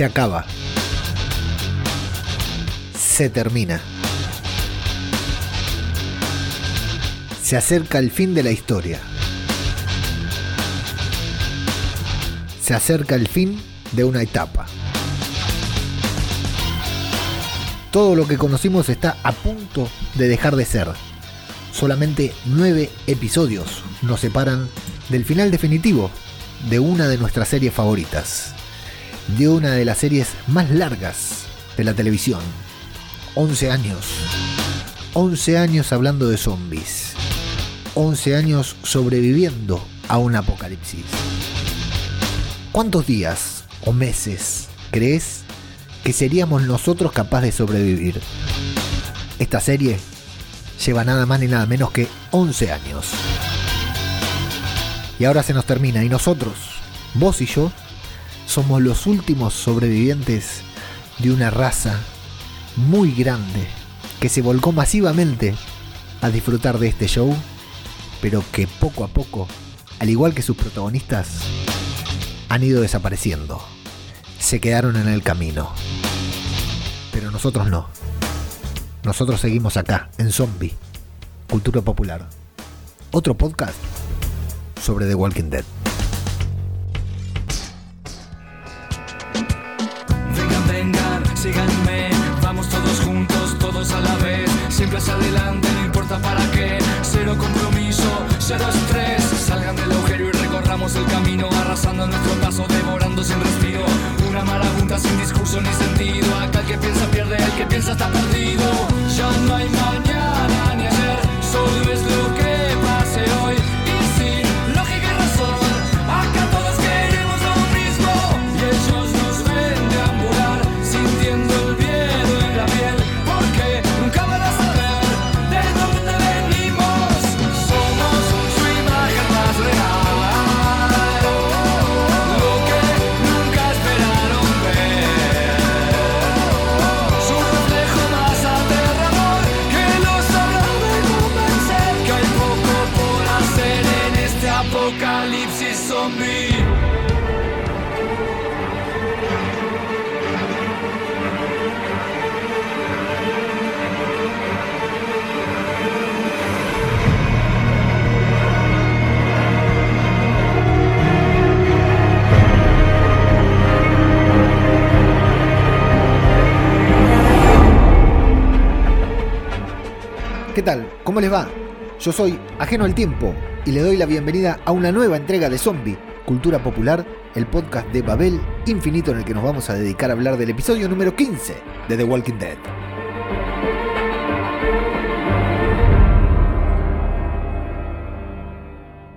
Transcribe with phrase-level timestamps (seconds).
[0.00, 0.46] Se acaba.
[2.98, 3.82] Se termina.
[7.42, 8.98] Se acerca el fin de la historia.
[12.62, 13.60] Se acerca el fin
[13.92, 14.64] de una etapa.
[17.90, 20.88] Todo lo que conocimos está a punto de dejar de ser.
[21.74, 24.66] Solamente nueve episodios nos separan
[25.10, 26.10] del final definitivo
[26.70, 28.54] de una de nuestras series favoritas.
[29.38, 31.44] De una de las series más largas
[31.76, 32.40] de la televisión.
[33.34, 34.06] 11 años.
[35.14, 37.14] 11 años hablando de zombies.
[37.94, 41.04] 11 años sobreviviendo a un apocalipsis.
[42.72, 45.42] ¿Cuántos días o meses crees
[46.04, 48.20] que seríamos nosotros capaces de sobrevivir?
[49.38, 49.98] Esta serie
[50.84, 53.06] lleva nada más ni nada menos que 11 años.
[55.18, 56.54] Y ahora se nos termina y nosotros,
[57.14, 57.70] vos y yo,
[58.46, 60.62] somos los últimos sobrevivientes
[61.18, 62.00] de una raza
[62.76, 63.66] muy grande
[64.20, 65.54] que se volcó masivamente
[66.20, 67.34] a disfrutar de este show,
[68.20, 69.48] pero que poco a poco,
[69.98, 71.40] al igual que sus protagonistas,
[72.48, 73.62] han ido desapareciendo.
[74.38, 75.70] Se quedaron en el camino.
[77.12, 77.88] Pero nosotros no.
[79.04, 80.74] Nosotros seguimos acá, en Zombie,
[81.48, 82.28] Cultura Popular.
[83.12, 83.76] Otro podcast
[84.80, 85.79] sobre The Walking Dead.
[91.40, 92.10] Síganme,
[92.42, 97.34] vamos todos juntos, todos a la vez, siempre hacia adelante, no importa para qué, cero
[97.38, 98.04] compromiso,
[98.38, 103.84] cero estrés, salgan del agujero y recorramos el camino, arrasando nuestro paso, devorando sin respiro,
[104.28, 108.08] una marabunta sin discurso ni sentido, acá el que piensa pierde, el que piensa está
[108.08, 108.64] perdido,
[109.16, 110.09] ya no hay mañana
[171.10, 171.48] ¿Cómo les va?
[171.98, 173.34] Yo soy Ajeno al Tiempo
[173.66, 177.04] y le doy la bienvenida a una nueva entrega de Zombie, Cultura Popular,
[177.34, 180.50] el podcast de Babel Infinito en el que nos vamos a dedicar a hablar del
[180.50, 181.56] episodio número 15
[181.88, 182.56] de The Walking Dead.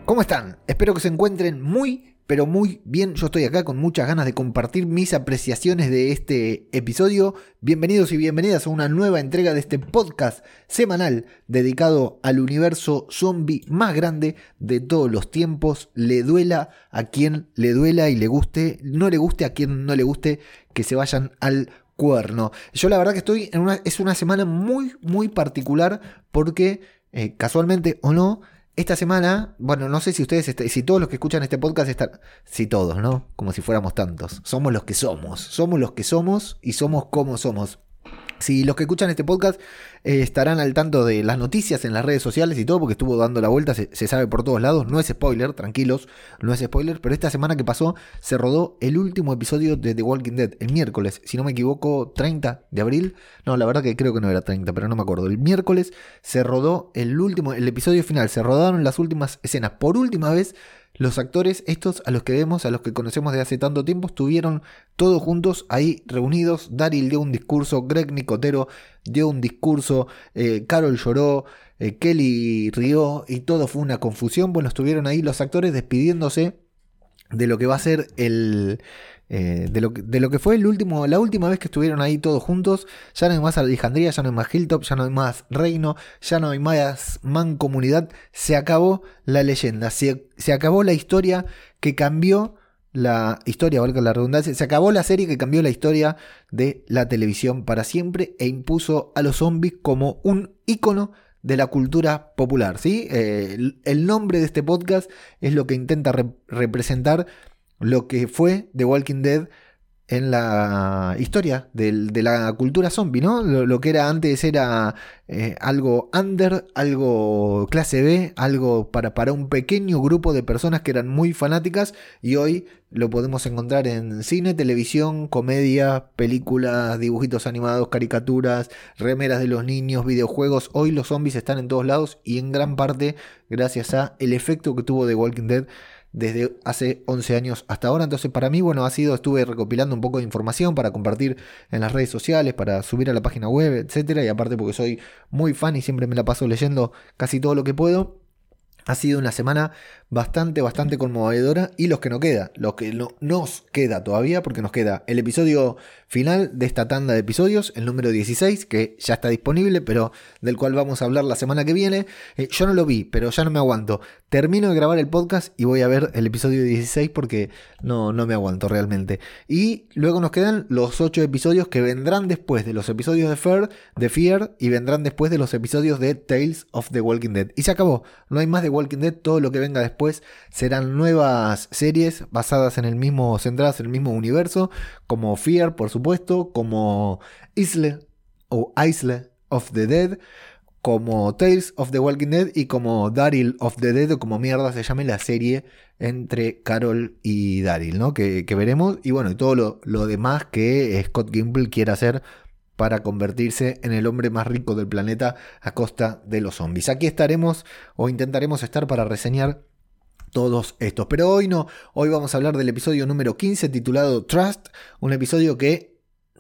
[0.05, 0.57] ¿Cómo están?
[0.65, 3.15] Espero que se encuentren muy, pero muy bien.
[3.15, 7.35] Yo estoy acá con muchas ganas de compartir mis apreciaciones de este episodio.
[7.61, 13.63] Bienvenidos y bienvenidas a una nueva entrega de este podcast semanal dedicado al universo zombie
[13.67, 15.89] más grande de todos los tiempos.
[15.93, 19.95] Le duela a quien le duela y le guste, no le guste a quien no
[19.95, 20.39] le guste,
[20.73, 22.51] que se vayan al cuerno.
[22.73, 26.01] Yo la verdad que estoy en una, es una semana muy, muy particular
[26.31, 28.41] porque eh, casualmente o no,
[28.75, 31.89] esta semana, bueno, no sé si ustedes, est- si todos los que escuchan este podcast
[31.89, 32.11] están,
[32.45, 33.27] si todos, ¿no?
[33.35, 34.41] Como si fuéramos tantos.
[34.43, 37.79] Somos los que somos, somos los que somos y somos como somos.
[38.43, 39.57] Si los que escuchan este podcast
[40.03, 43.15] eh, estarán al tanto de las noticias en las redes sociales y todo, porque estuvo
[43.15, 46.09] dando la vuelta, se, se sabe por todos lados, no es spoiler, tranquilos,
[46.41, 50.01] no es spoiler, pero esta semana que pasó se rodó el último episodio de The
[50.01, 53.95] Walking Dead, el miércoles, si no me equivoco, 30 de abril, no, la verdad que
[53.95, 57.53] creo que no era 30, pero no me acuerdo, el miércoles se rodó el último,
[57.53, 60.53] el episodio final, se rodaron las últimas escenas, por última vez
[60.95, 64.07] los actores, estos a los que vemos, a los que conocemos de hace tanto tiempo,
[64.07, 64.61] estuvieron
[64.95, 66.69] todos juntos ahí reunidos.
[66.71, 68.67] Daryl dio un discurso, Greg Nicotero
[69.03, 71.45] dio un discurso, eh, Carol lloró,
[71.79, 74.53] eh, Kelly rió y todo fue una confusión.
[74.53, 76.59] Bueno, estuvieron ahí los actores despidiéndose
[77.31, 78.81] de lo que va a ser el.
[79.29, 82.01] Eh, de, lo que, de lo que fue el último, la última vez que estuvieron
[82.01, 85.03] ahí todos juntos, ya no hay más Alejandría, ya no hay más Hilltop, ya no
[85.03, 90.83] hay más Reino, ya no hay más Mancomunidad, se acabó la leyenda, se, se acabó
[90.83, 91.45] la historia
[91.79, 92.55] que cambió
[92.91, 96.15] la historia, valga la redundancia, se acabó la serie que cambió la historia
[96.51, 101.11] de la televisión para siempre e impuso a los zombies como un ícono
[101.41, 103.07] de la cultura popular, ¿sí?
[103.11, 105.09] Eh, el, nombre de este podcast
[105.41, 107.25] es lo que intenta re- representar
[107.79, 109.47] lo que fue The Walking Dead
[110.07, 113.41] en la historia de la cultura zombie, ¿no?
[113.41, 114.95] Lo, que era antes era
[115.27, 120.91] eh, algo under, algo clase B, algo para, para un pequeño grupo de personas que
[120.91, 127.87] eran muy fanáticas y hoy lo podemos encontrar en cine, televisión, comedia, películas, dibujitos animados,
[127.87, 130.69] caricaturas, remeras de los niños, videojuegos.
[130.73, 133.15] Hoy los zombies están en todos lados y en gran parte
[133.49, 135.65] gracias a el efecto que tuvo The Walking Dead
[136.13, 138.05] desde hace 11 años hasta ahora.
[138.05, 141.37] Entonces para mí, bueno, ha sido, estuve recopilando un poco de información para compartir
[141.71, 144.23] en las redes sociales, para subir a la página web, etcétera.
[144.23, 144.99] Y aparte porque soy
[145.31, 148.19] muy fan y siempre me la paso leyendo casi todo lo que puedo.
[148.85, 149.71] Ha sido una semana
[150.13, 151.71] bastante, bastante conmovedora.
[151.77, 155.19] Y los que no queda, los que no nos queda todavía, porque nos queda el
[155.19, 155.77] episodio
[156.07, 160.11] final de esta tanda de episodios, el número 16, que ya está disponible, pero
[160.41, 162.05] del cual vamos a hablar la semana que viene.
[162.37, 163.99] Eh, yo no lo vi, pero ya no me aguanto.
[164.29, 167.49] Termino de grabar el podcast y voy a ver el episodio 16 porque
[167.81, 169.19] no, no me aguanto realmente.
[169.47, 173.69] Y luego nos quedan los 8 episodios que vendrán después de los episodios de Fear,
[173.95, 177.47] de Fear y vendrán después de los episodios de Tales of the Walking Dead.
[177.55, 178.03] Y se acabó.
[178.29, 180.02] No hay más de Walking Dead, todo lo que venga después
[180.49, 184.69] serán nuevas series basadas en el mismo, centradas en el mismo universo,
[185.07, 187.19] como Fear, por supuesto, como
[187.55, 187.99] Isle
[188.49, 190.17] o Isle of the Dead,
[190.81, 194.73] como Tales of the Walking Dead y como Daryl of the Dead, o como mierda
[194.73, 195.63] se llame la serie
[195.97, 198.13] entre Carol y Daryl, ¿no?
[198.13, 198.99] Que, veremos.
[199.03, 202.21] Y bueno, y todo lo, lo demás que Scott Gimple quiere hacer
[202.75, 206.89] para convertirse en el hombre más rico del planeta a costa de los zombies.
[206.89, 207.65] Aquí estaremos
[207.95, 209.63] o intentaremos estar para reseñar
[210.33, 211.05] todos estos.
[211.07, 214.67] Pero hoy no, hoy vamos a hablar del episodio número 15 titulado Trust,
[214.99, 215.93] un episodio que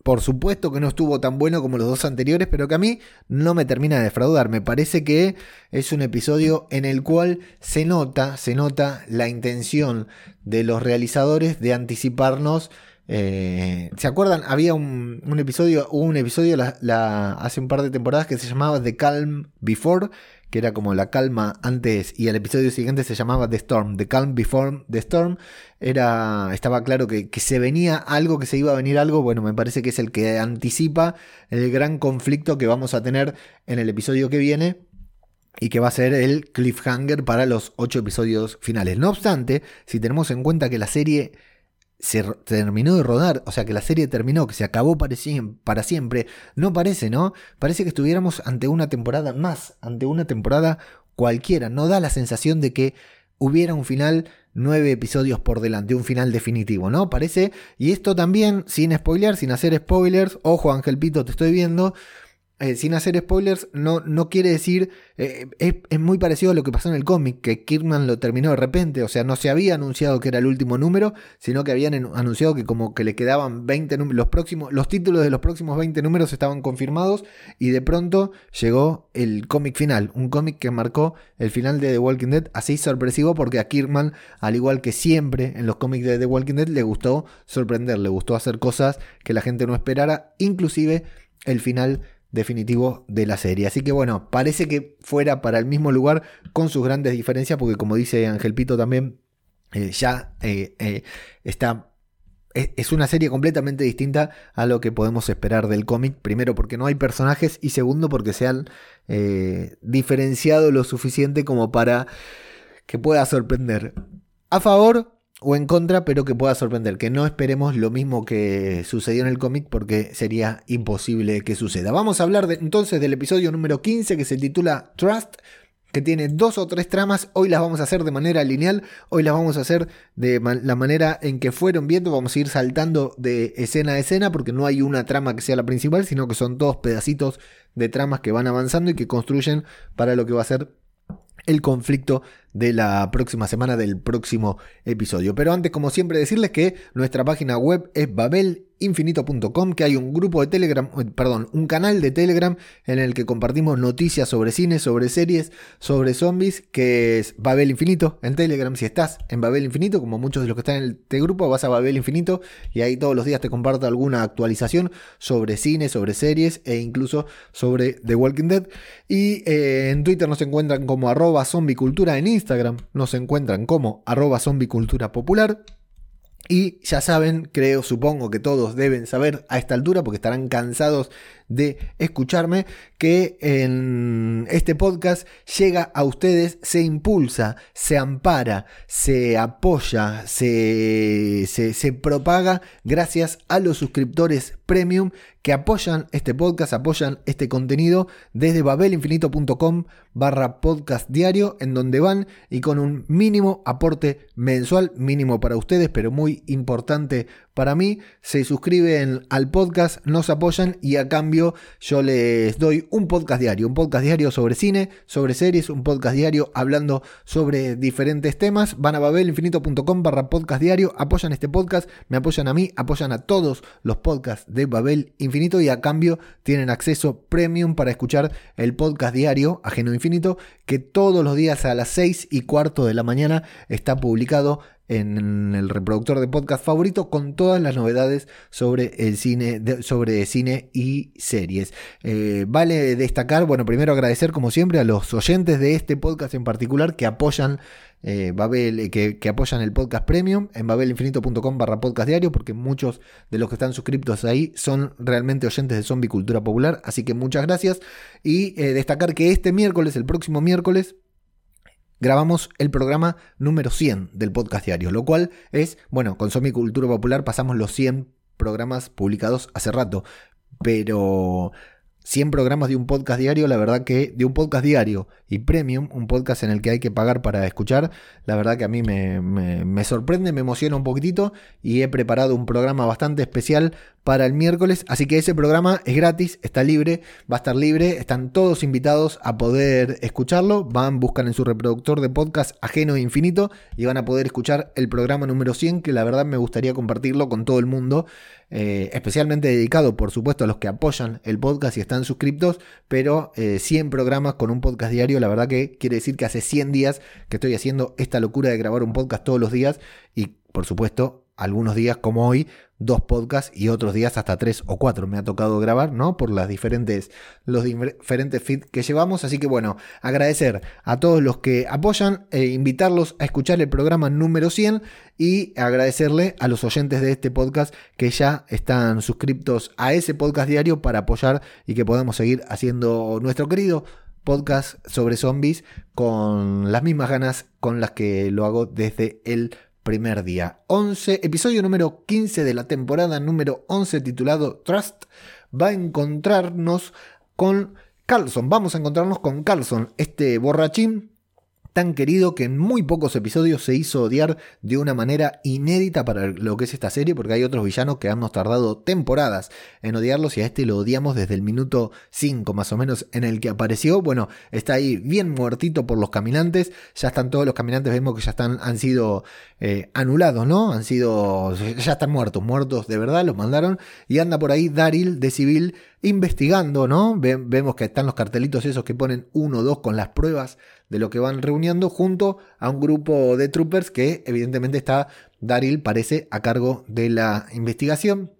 [0.03, 2.99] por supuesto que no estuvo tan bueno como los dos anteriores, pero que a mí
[3.29, 4.49] no me termina de defraudar.
[4.49, 5.35] Me parece que
[5.71, 10.07] es un episodio en el cual se nota, se nota la intención
[10.43, 12.69] de los realizadores de anticiparnos.
[13.07, 14.41] Eh, ¿Se acuerdan?
[14.45, 19.51] Había un, episodio, un episodio hace un par de temporadas que se llamaba The Calm
[19.61, 20.09] Before,
[20.53, 24.07] que era como la calma antes y el episodio siguiente se llamaba The Storm, The
[24.07, 25.37] Calm Before the Storm,
[25.79, 29.55] era, estaba claro que, se venía algo, que se iba a venir algo, bueno, me
[29.55, 31.15] parece que es el que anticipa
[31.49, 33.33] el gran conflicto que vamos a tener
[33.65, 34.77] en el episodio que viene
[35.59, 38.99] y que va a ser el cliffhanger para los ocho episodios finales.
[38.99, 41.31] No obstante, si tenemos en cuenta que la serie
[42.03, 46.27] se terminó de rodar, o sea que la serie terminó, que se acabó para siempre,
[46.53, 47.31] no parece, ¿no?
[47.59, 50.79] Parece que estuviéramos ante una temporada más, ante una temporada
[51.15, 52.93] cualquiera, no da la sensación de que
[53.37, 57.09] hubiera un final nueve episodios por delante, un final definitivo, ¿no?
[57.09, 61.93] Parece, y esto también, sin spoiler, sin hacer spoilers, ojo Ángel Pito, te estoy viendo,
[62.59, 64.89] eh, sin hacer spoilers, no, no quiere decir.
[65.17, 68.51] Eh, es, muy parecido a lo que pasó en el cómic, que Kirkman lo terminó
[68.51, 69.03] de repente.
[69.03, 72.55] O sea, no se había anunciado que era el último número, sino que habían anunciado
[72.55, 74.15] que como que le quedaban 20 números.
[74.15, 77.25] Los, próximos, los títulos de los próximos 20 números estaban confirmados.
[77.59, 80.11] Y de pronto llegó el cómic final.
[80.13, 82.49] Un cómic que marcó el final de The Walking Dead.
[82.53, 86.55] Así sorpresivo, porque a Kirkman, al igual que siempre en los cómics de The Walking
[86.55, 90.33] Dead, le gustó sorprender, le gustó hacer cosas que la gente no esperara.
[90.37, 91.03] Inclusive
[91.45, 92.01] el final
[92.33, 93.67] definitivo de la serie.
[93.67, 97.75] Así que bueno, parece que fuera para el mismo lugar con sus grandes diferencias, porque
[97.75, 99.21] como dice Ángel Pito también,
[99.71, 101.03] eh, ya eh, eh,
[101.45, 101.89] está...
[102.53, 106.17] Es una serie completamente distinta a lo que podemos esperar del cómic.
[106.21, 108.69] Primero porque no hay personajes y segundo porque se han
[109.81, 112.05] diferenciado lo suficiente como para
[112.85, 113.95] que pueda sorprender.
[114.51, 116.97] A favor, o en contra, pero que pueda sorprender.
[116.97, 121.91] Que no esperemos lo mismo que sucedió en el cómic porque sería imposible que suceda.
[121.91, 125.35] Vamos a hablar entonces del episodio número 15 que se titula Trust,
[125.91, 127.29] que tiene dos o tres tramas.
[127.33, 130.75] Hoy las vamos a hacer de manera lineal, hoy las vamos a hacer de la
[130.75, 132.11] manera en que fueron viendo.
[132.11, 135.55] Vamos a ir saltando de escena a escena porque no hay una trama que sea
[135.55, 137.39] la principal, sino que son todos pedacitos
[137.75, 139.63] de tramas que van avanzando y que construyen
[139.95, 140.69] para lo que va a ser
[141.45, 142.21] el conflicto
[142.53, 145.35] de la próxima semana del próximo episodio.
[145.35, 148.13] Pero antes, como siempre, decirles que nuestra página web es
[148.91, 153.13] babelinfinito.com, que hay un grupo de Telegram, eh, perdón, un canal de Telegram en el
[153.13, 158.75] que compartimos noticias sobre cine, sobre series, sobre zombies, que es Babel Infinito en Telegram.
[158.75, 161.63] Si estás en Babel Infinito, como muchos de los que están en este grupo, vas
[161.63, 162.41] a Babel Infinito
[162.73, 167.25] y ahí todos los días te comparto alguna actualización sobre cine, sobre series e incluso
[167.51, 168.67] sobre The Walking Dead.
[169.07, 174.39] Y eh, en Twitter nos encuentran como arroba zombicultura en Instagram nos encuentran como arroba
[174.39, 175.63] zombicultura popular.
[176.49, 181.09] Y ya saben, creo, supongo que todos deben saber a esta altura, porque estarán cansados
[181.55, 182.65] de escucharme,
[182.97, 191.73] que en este podcast llega a ustedes, se impulsa, se ampara, se apoya, se, se,
[191.73, 195.11] se propaga gracias a los suscriptores premium
[195.43, 199.83] que apoyan este podcast, apoyan este contenido desde babelinfinito.com
[200.13, 205.89] barra podcast diario, en donde van y con un mínimo aporte mensual, mínimo para ustedes,
[205.89, 211.42] pero muy importante para mí, se suscriben al podcast, nos apoyan y a cambio
[211.79, 216.15] yo les doy un podcast diario, un podcast diario sobre cine, sobre series, un podcast
[216.15, 218.75] diario hablando sobre diferentes temas.
[218.77, 223.19] Van a babelinfinito.com barra podcast diario, apoyan este podcast, me apoyan a mí, apoyan a
[223.19, 228.75] todos los podcasts de Babel Infinito y a cambio tienen acceso premium para escuchar el
[228.75, 233.03] podcast diario Ajeno Infinito que todos los días a las 6 y cuarto de la
[233.03, 239.17] mañana está publicado en el reproductor de podcast favorito con todas las novedades sobre el
[239.17, 241.73] cine, sobre cine y series.
[242.03, 246.43] Eh, vale destacar, bueno, primero agradecer como siempre a los oyentes de este podcast en
[246.43, 247.59] particular que apoyan
[248.03, 252.99] eh, Babel, que, que, apoyan el podcast premium en babelinfinito.com barra podcast diario, porque muchos
[253.31, 257.13] de los que están suscriptos ahí son realmente oyentes de Zombie Cultura Popular, así que
[257.13, 257.79] muchas gracias.
[258.21, 260.95] Y eh, destacar que este miércoles, el próximo miércoles,
[262.01, 266.87] grabamos el programa número 100 del podcast diario, lo cual es, bueno, con Zombie Cultura
[266.89, 270.03] Popular pasamos los 100 programas publicados hace rato,
[270.61, 271.53] pero
[272.03, 275.89] 100 programas de un podcast diario, la verdad que de un podcast diario y premium,
[275.91, 277.91] un podcast en el que hay que pagar para escuchar,
[278.25, 282.35] la verdad que a mí me, me, sorprende, me emociona un poquitito y he preparado
[282.35, 287.01] un programa bastante especial para el miércoles, así que ese programa es gratis, está libre,
[287.31, 292.01] va a estar libre, están todos invitados a poder escucharlo, van, buscan en su reproductor
[292.01, 295.93] de podcast ajeno e infinito y van a poder escuchar el programa número 100 que
[295.93, 298.05] la verdad me gustaría compartirlo con todo el mundo,
[298.49, 303.31] eh, especialmente dedicado por supuesto a los que apoyan el podcast y están suscriptos, pero
[303.35, 306.73] 100 eh, programas con un podcast diario, la verdad que quiere decir que hace 100
[306.73, 309.79] días que estoy haciendo esta locura de grabar un podcast todos los días
[310.13, 312.47] y por supuesto algunos días como hoy
[312.85, 316.17] dos podcasts y otros días hasta tres o cuatro me ha tocado grabar, ¿no?
[316.17, 317.11] Por las diferentes,
[317.45, 319.23] los diferentes feeds que llevamos.
[319.23, 324.09] Así que bueno, agradecer a todos los que apoyan, e invitarlos a escuchar el programa
[324.09, 324.81] número 100
[325.17, 330.49] y agradecerle a los oyentes de este podcast que ya están suscriptos a ese podcast
[330.49, 333.85] diario para apoyar y que podamos seguir haciendo nuestro querido
[334.23, 335.63] podcast sobre zombies
[335.95, 340.59] con las mismas ganas con las que lo hago desde el primer día.
[340.67, 345.03] 11, episodio número 15 de la temporada número 11 titulado Trust,
[345.53, 346.93] va a encontrarnos
[347.35, 347.75] con
[348.05, 348.49] Carlson.
[348.49, 351.12] Vamos a encontrarnos con Carlson, este borrachín
[351.73, 356.27] tan querido que en muy pocos episodios se hizo odiar de una manera inédita para
[356.27, 359.49] lo que es esta serie, porque hay otros villanos que hemos tardado temporadas
[359.81, 363.23] en odiarlos y a este lo odiamos desde el minuto 5 más o menos en
[363.23, 364.01] el que apareció.
[364.01, 368.21] Bueno, está ahí bien muertito por los caminantes, ya están todos los caminantes, vemos que
[368.21, 369.23] ya están, han sido
[369.59, 370.71] eh, anulados, ¿no?
[370.71, 375.19] Han sido, ya están muertos, muertos de verdad, los mandaron y anda por ahí Daryl
[375.19, 377.15] de civil investigando, ¿no?
[377.17, 380.57] vemos que están los cartelitos esos que ponen uno o dos con las pruebas
[380.89, 385.07] de lo que van reuniendo junto a un grupo de troopers que evidentemente está
[385.39, 388.31] Daryl parece a cargo de la investigación.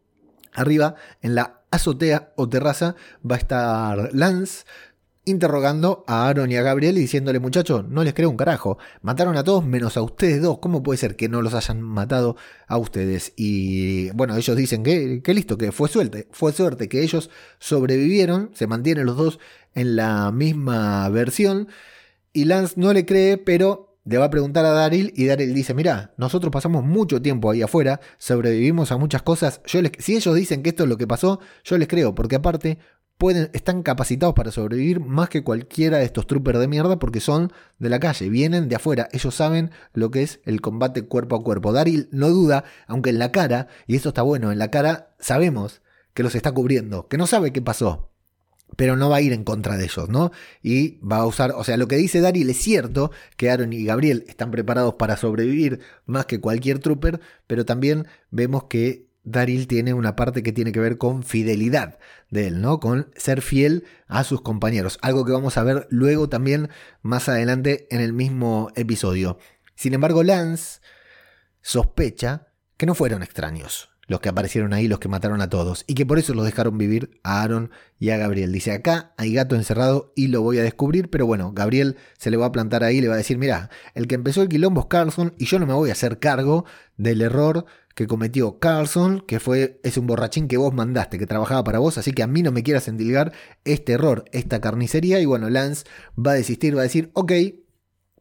[0.54, 2.96] Arriba en la azotea o terraza
[3.30, 4.66] va a estar Lance
[5.26, 8.78] interrogando a Aaron y a Gabriel y diciéndole, muchachos, no les creo un carajo.
[9.02, 10.60] Mataron a todos menos a ustedes dos.
[10.60, 12.36] ¿Cómo puede ser que no los hayan matado
[12.68, 13.34] a ustedes?
[13.36, 16.28] Y bueno, ellos dicen que, que listo, que fue suerte.
[16.32, 19.40] Fue suerte que ellos sobrevivieron, se mantienen los dos
[19.74, 21.70] en la misma versión.
[22.34, 25.74] Y Lance no le cree, pero le va a preguntar a Daryl y Daryl dice,
[25.74, 30.62] mira, nosotros pasamos mucho tiempo ahí afuera, sobrevivimos a muchas cosas, yo si ellos dicen
[30.62, 32.80] que esto es lo que pasó, yo les creo, porque aparte
[33.32, 37.90] están capacitados para sobrevivir más que cualquiera de estos troopers de mierda porque son de
[37.90, 41.74] la calle, vienen de afuera, ellos saben lo que es el combate cuerpo a cuerpo.
[41.74, 45.82] Daryl no duda, aunque en la cara, y esto está bueno, en la cara sabemos
[46.14, 48.12] que los está cubriendo, que no sabe qué pasó,
[48.76, 50.32] pero no va a ir en contra de ellos, ¿no?
[50.62, 53.84] Y va a usar, o sea, lo que dice Daryl es cierto, que Aaron y
[53.84, 59.94] Gabriel están preparados para sobrevivir más que cualquier trooper, pero también vemos que Daryl tiene
[59.94, 61.98] una parte que tiene que ver con fidelidad
[62.30, 62.80] de él, ¿no?
[62.80, 66.70] Con ser fiel a sus compañeros, algo que vamos a ver luego también
[67.02, 69.38] más adelante en el mismo episodio.
[69.76, 70.82] Sin embargo, Lance
[71.62, 75.94] sospecha que no fueron extraños, los que aparecieron ahí, los que mataron a todos, y
[75.94, 78.52] que por eso los dejaron vivir a Aaron y a Gabriel.
[78.52, 82.38] Dice, acá hay gato encerrado y lo voy a descubrir, pero bueno, Gabriel se le
[82.38, 84.88] va a plantar ahí, le va a decir, mira, el que empezó el quilombo es
[84.88, 86.66] Carlson y yo no me voy a hacer cargo
[86.98, 87.66] del error
[87.96, 91.98] que cometió Carlson, que fue, es un borrachín que vos mandaste, que trabajaba para vos,
[91.98, 93.34] así que a mí no me quieras endilgar
[93.66, 95.20] este error, esta carnicería.
[95.20, 95.86] Y bueno, Lance
[96.18, 97.32] va a desistir, va a decir, ok,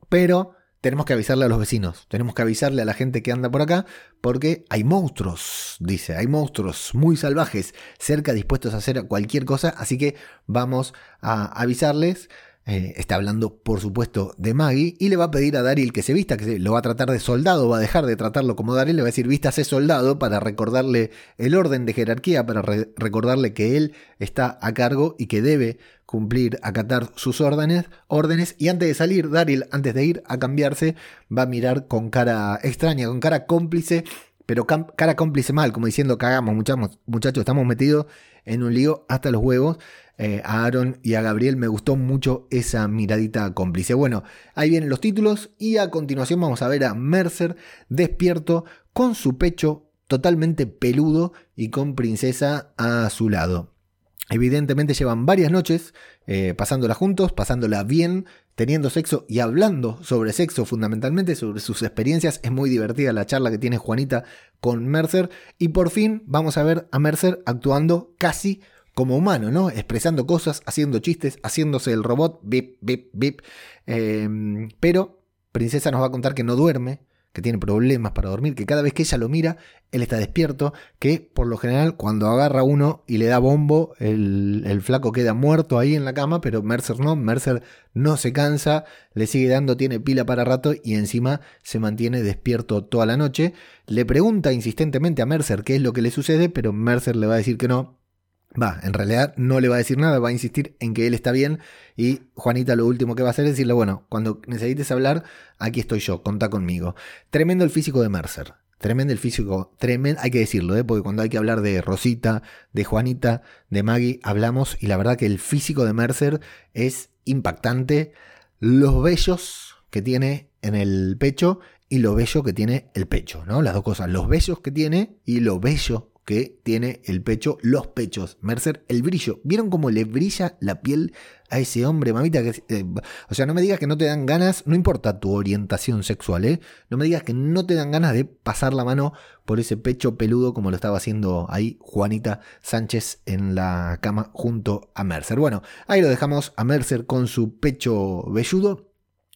[0.09, 0.52] pero
[0.83, 3.62] tenemos que avisarle a los vecinos, tenemos que avisarle a la gente que anda por
[3.62, 3.87] acá,
[4.21, 9.97] porque hay monstruos, dice, hay monstruos muy salvajes cerca dispuestos a hacer cualquier cosa, así
[9.97, 12.29] que vamos a avisarles.
[12.64, 16.04] Eh, está hablando, por supuesto, de Maggie y le va a pedir a Daryl que
[16.04, 18.76] se vista, que lo va a tratar de soldado, va a dejar de tratarlo como
[18.76, 23.52] Daryl, le va a decir vístase soldado para recordarle el orden de jerarquía, para recordarle
[23.52, 28.87] que él está a cargo y que debe cumplir, acatar sus órdenes, órdenes y antes
[28.87, 30.95] de salir, Daryl, antes de ir a cambiarse,
[31.37, 34.04] va a mirar con cara extraña, con cara cómplice,
[34.47, 38.07] pero cara cómplice mal, como diciendo cagamos muchachos, muchachos, estamos metidos
[38.45, 39.78] en un lío hasta los huevos.
[40.19, 43.95] Eh, a Aaron y a Gabriel me gustó mucho esa miradita cómplice.
[43.95, 47.57] Bueno, ahí vienen los títulos y a continuación vamos a ver a Mercer
[47.88, 53.73] despierto con su pecho totalmente peludo y con Princesa a su lado.
[54.31, 55.95] Evidentemente llevan varias noches
[56.26, 62.40] eh, pasándola juntos, pasándola bien, teniendo sexo y hablando sobre sexo fundamentalmente, sobre sus experiencias.
[62.42, 64.25] Es muy divertida la charla que tiene Juanita
[64.61, 65.31] con Mercer.
[65.59, 68.61] Y por fin vamos a ver a Mercer actuando casi
[68.95, 69.71] como humano, ¿no?
[69.71, 73.41] Expresando cosas, haciendo chistes, haciéndose el robot, bip, bip, bip.
[73.87, 75.23] Em, pero
[75.53, 77.01] Princesa nos va a contar que no duerme,
[77.33, 79.57] que tiene problemas para dormir, que cada vez que ella lo mira,
[79.91, 84.65] él está despierto, que por lo general cuando agarra uno y le da bombo, el,
[84.67, 87.63] el, flaco queda muerto ahí en la cama, pero Mercer no, Mercer
[87.95, 88.85] no se cansa,
[89.15, 93.55] le sigue dando, tiene pila para rato y encima se mantiene despierto toda la noche.
[93.87, 97.35] Le pregunta insistentemente a Mercer qué es lo que le sucede, pero Mercer le va
[97.35, 98.01] a decir que no,
[98.61, 101.14] Va, en realidad no le va a decir nada, va a insistir en que él
[101.14, 101.61] está bien
[101.97, 105.25] y Juanita lo último que va a hacer es decirle, bueno, cuando necesites hablar,
[105.59, 106.94] aquí estoy yo, contá conmigo.
[107.30, 110.85] Tremendo el físico de Mercer, tremendo el físico, tremendo, hay que decirlo, ¿eh?
[110.85, 112.42] porque cuando hay que hablar de Rosita,
[112.73, 113.40] de Juanita,
[113.71, 116.41] de Maggie, hablamos y la verdad que el físico de Mercer
[116.75, 118.12] es impactante,
[118.58, 123.62] los vellos que tiene en el pecho y lo bello que tiene el pecho, ¿no?
[123.62, 127.89] Las dos cosas, los bellos que tiene y lo bello que tiene el pecho, los
[127.89, 128.39] pechos.
[128.41, 129.41] Mercer, el brillo.
[129.45, 131.13] ¿Vieron cómo le brilla la piel
[131.50, 132.43] a ese hombre, mamita?
[132.43, 132.85] Que, eh,
[133.28, 136.45] o sea, no me digas que no te dan ganas, no importa tu orientación sexual,
[136.45, 136.61] ¿eh?
[136.91, 139.13] No me digas que no te dan ganas de pasar la mano
[139.45, 144.93] por ese pecho peludo como lo estaba haciendo ahí Juanita Sánchez en la cama junto
[144.95, 145.39] a Mercer.
[145.39, 148.92] Bueno, ahí lo dejamos a Mercer con su pecho velludo.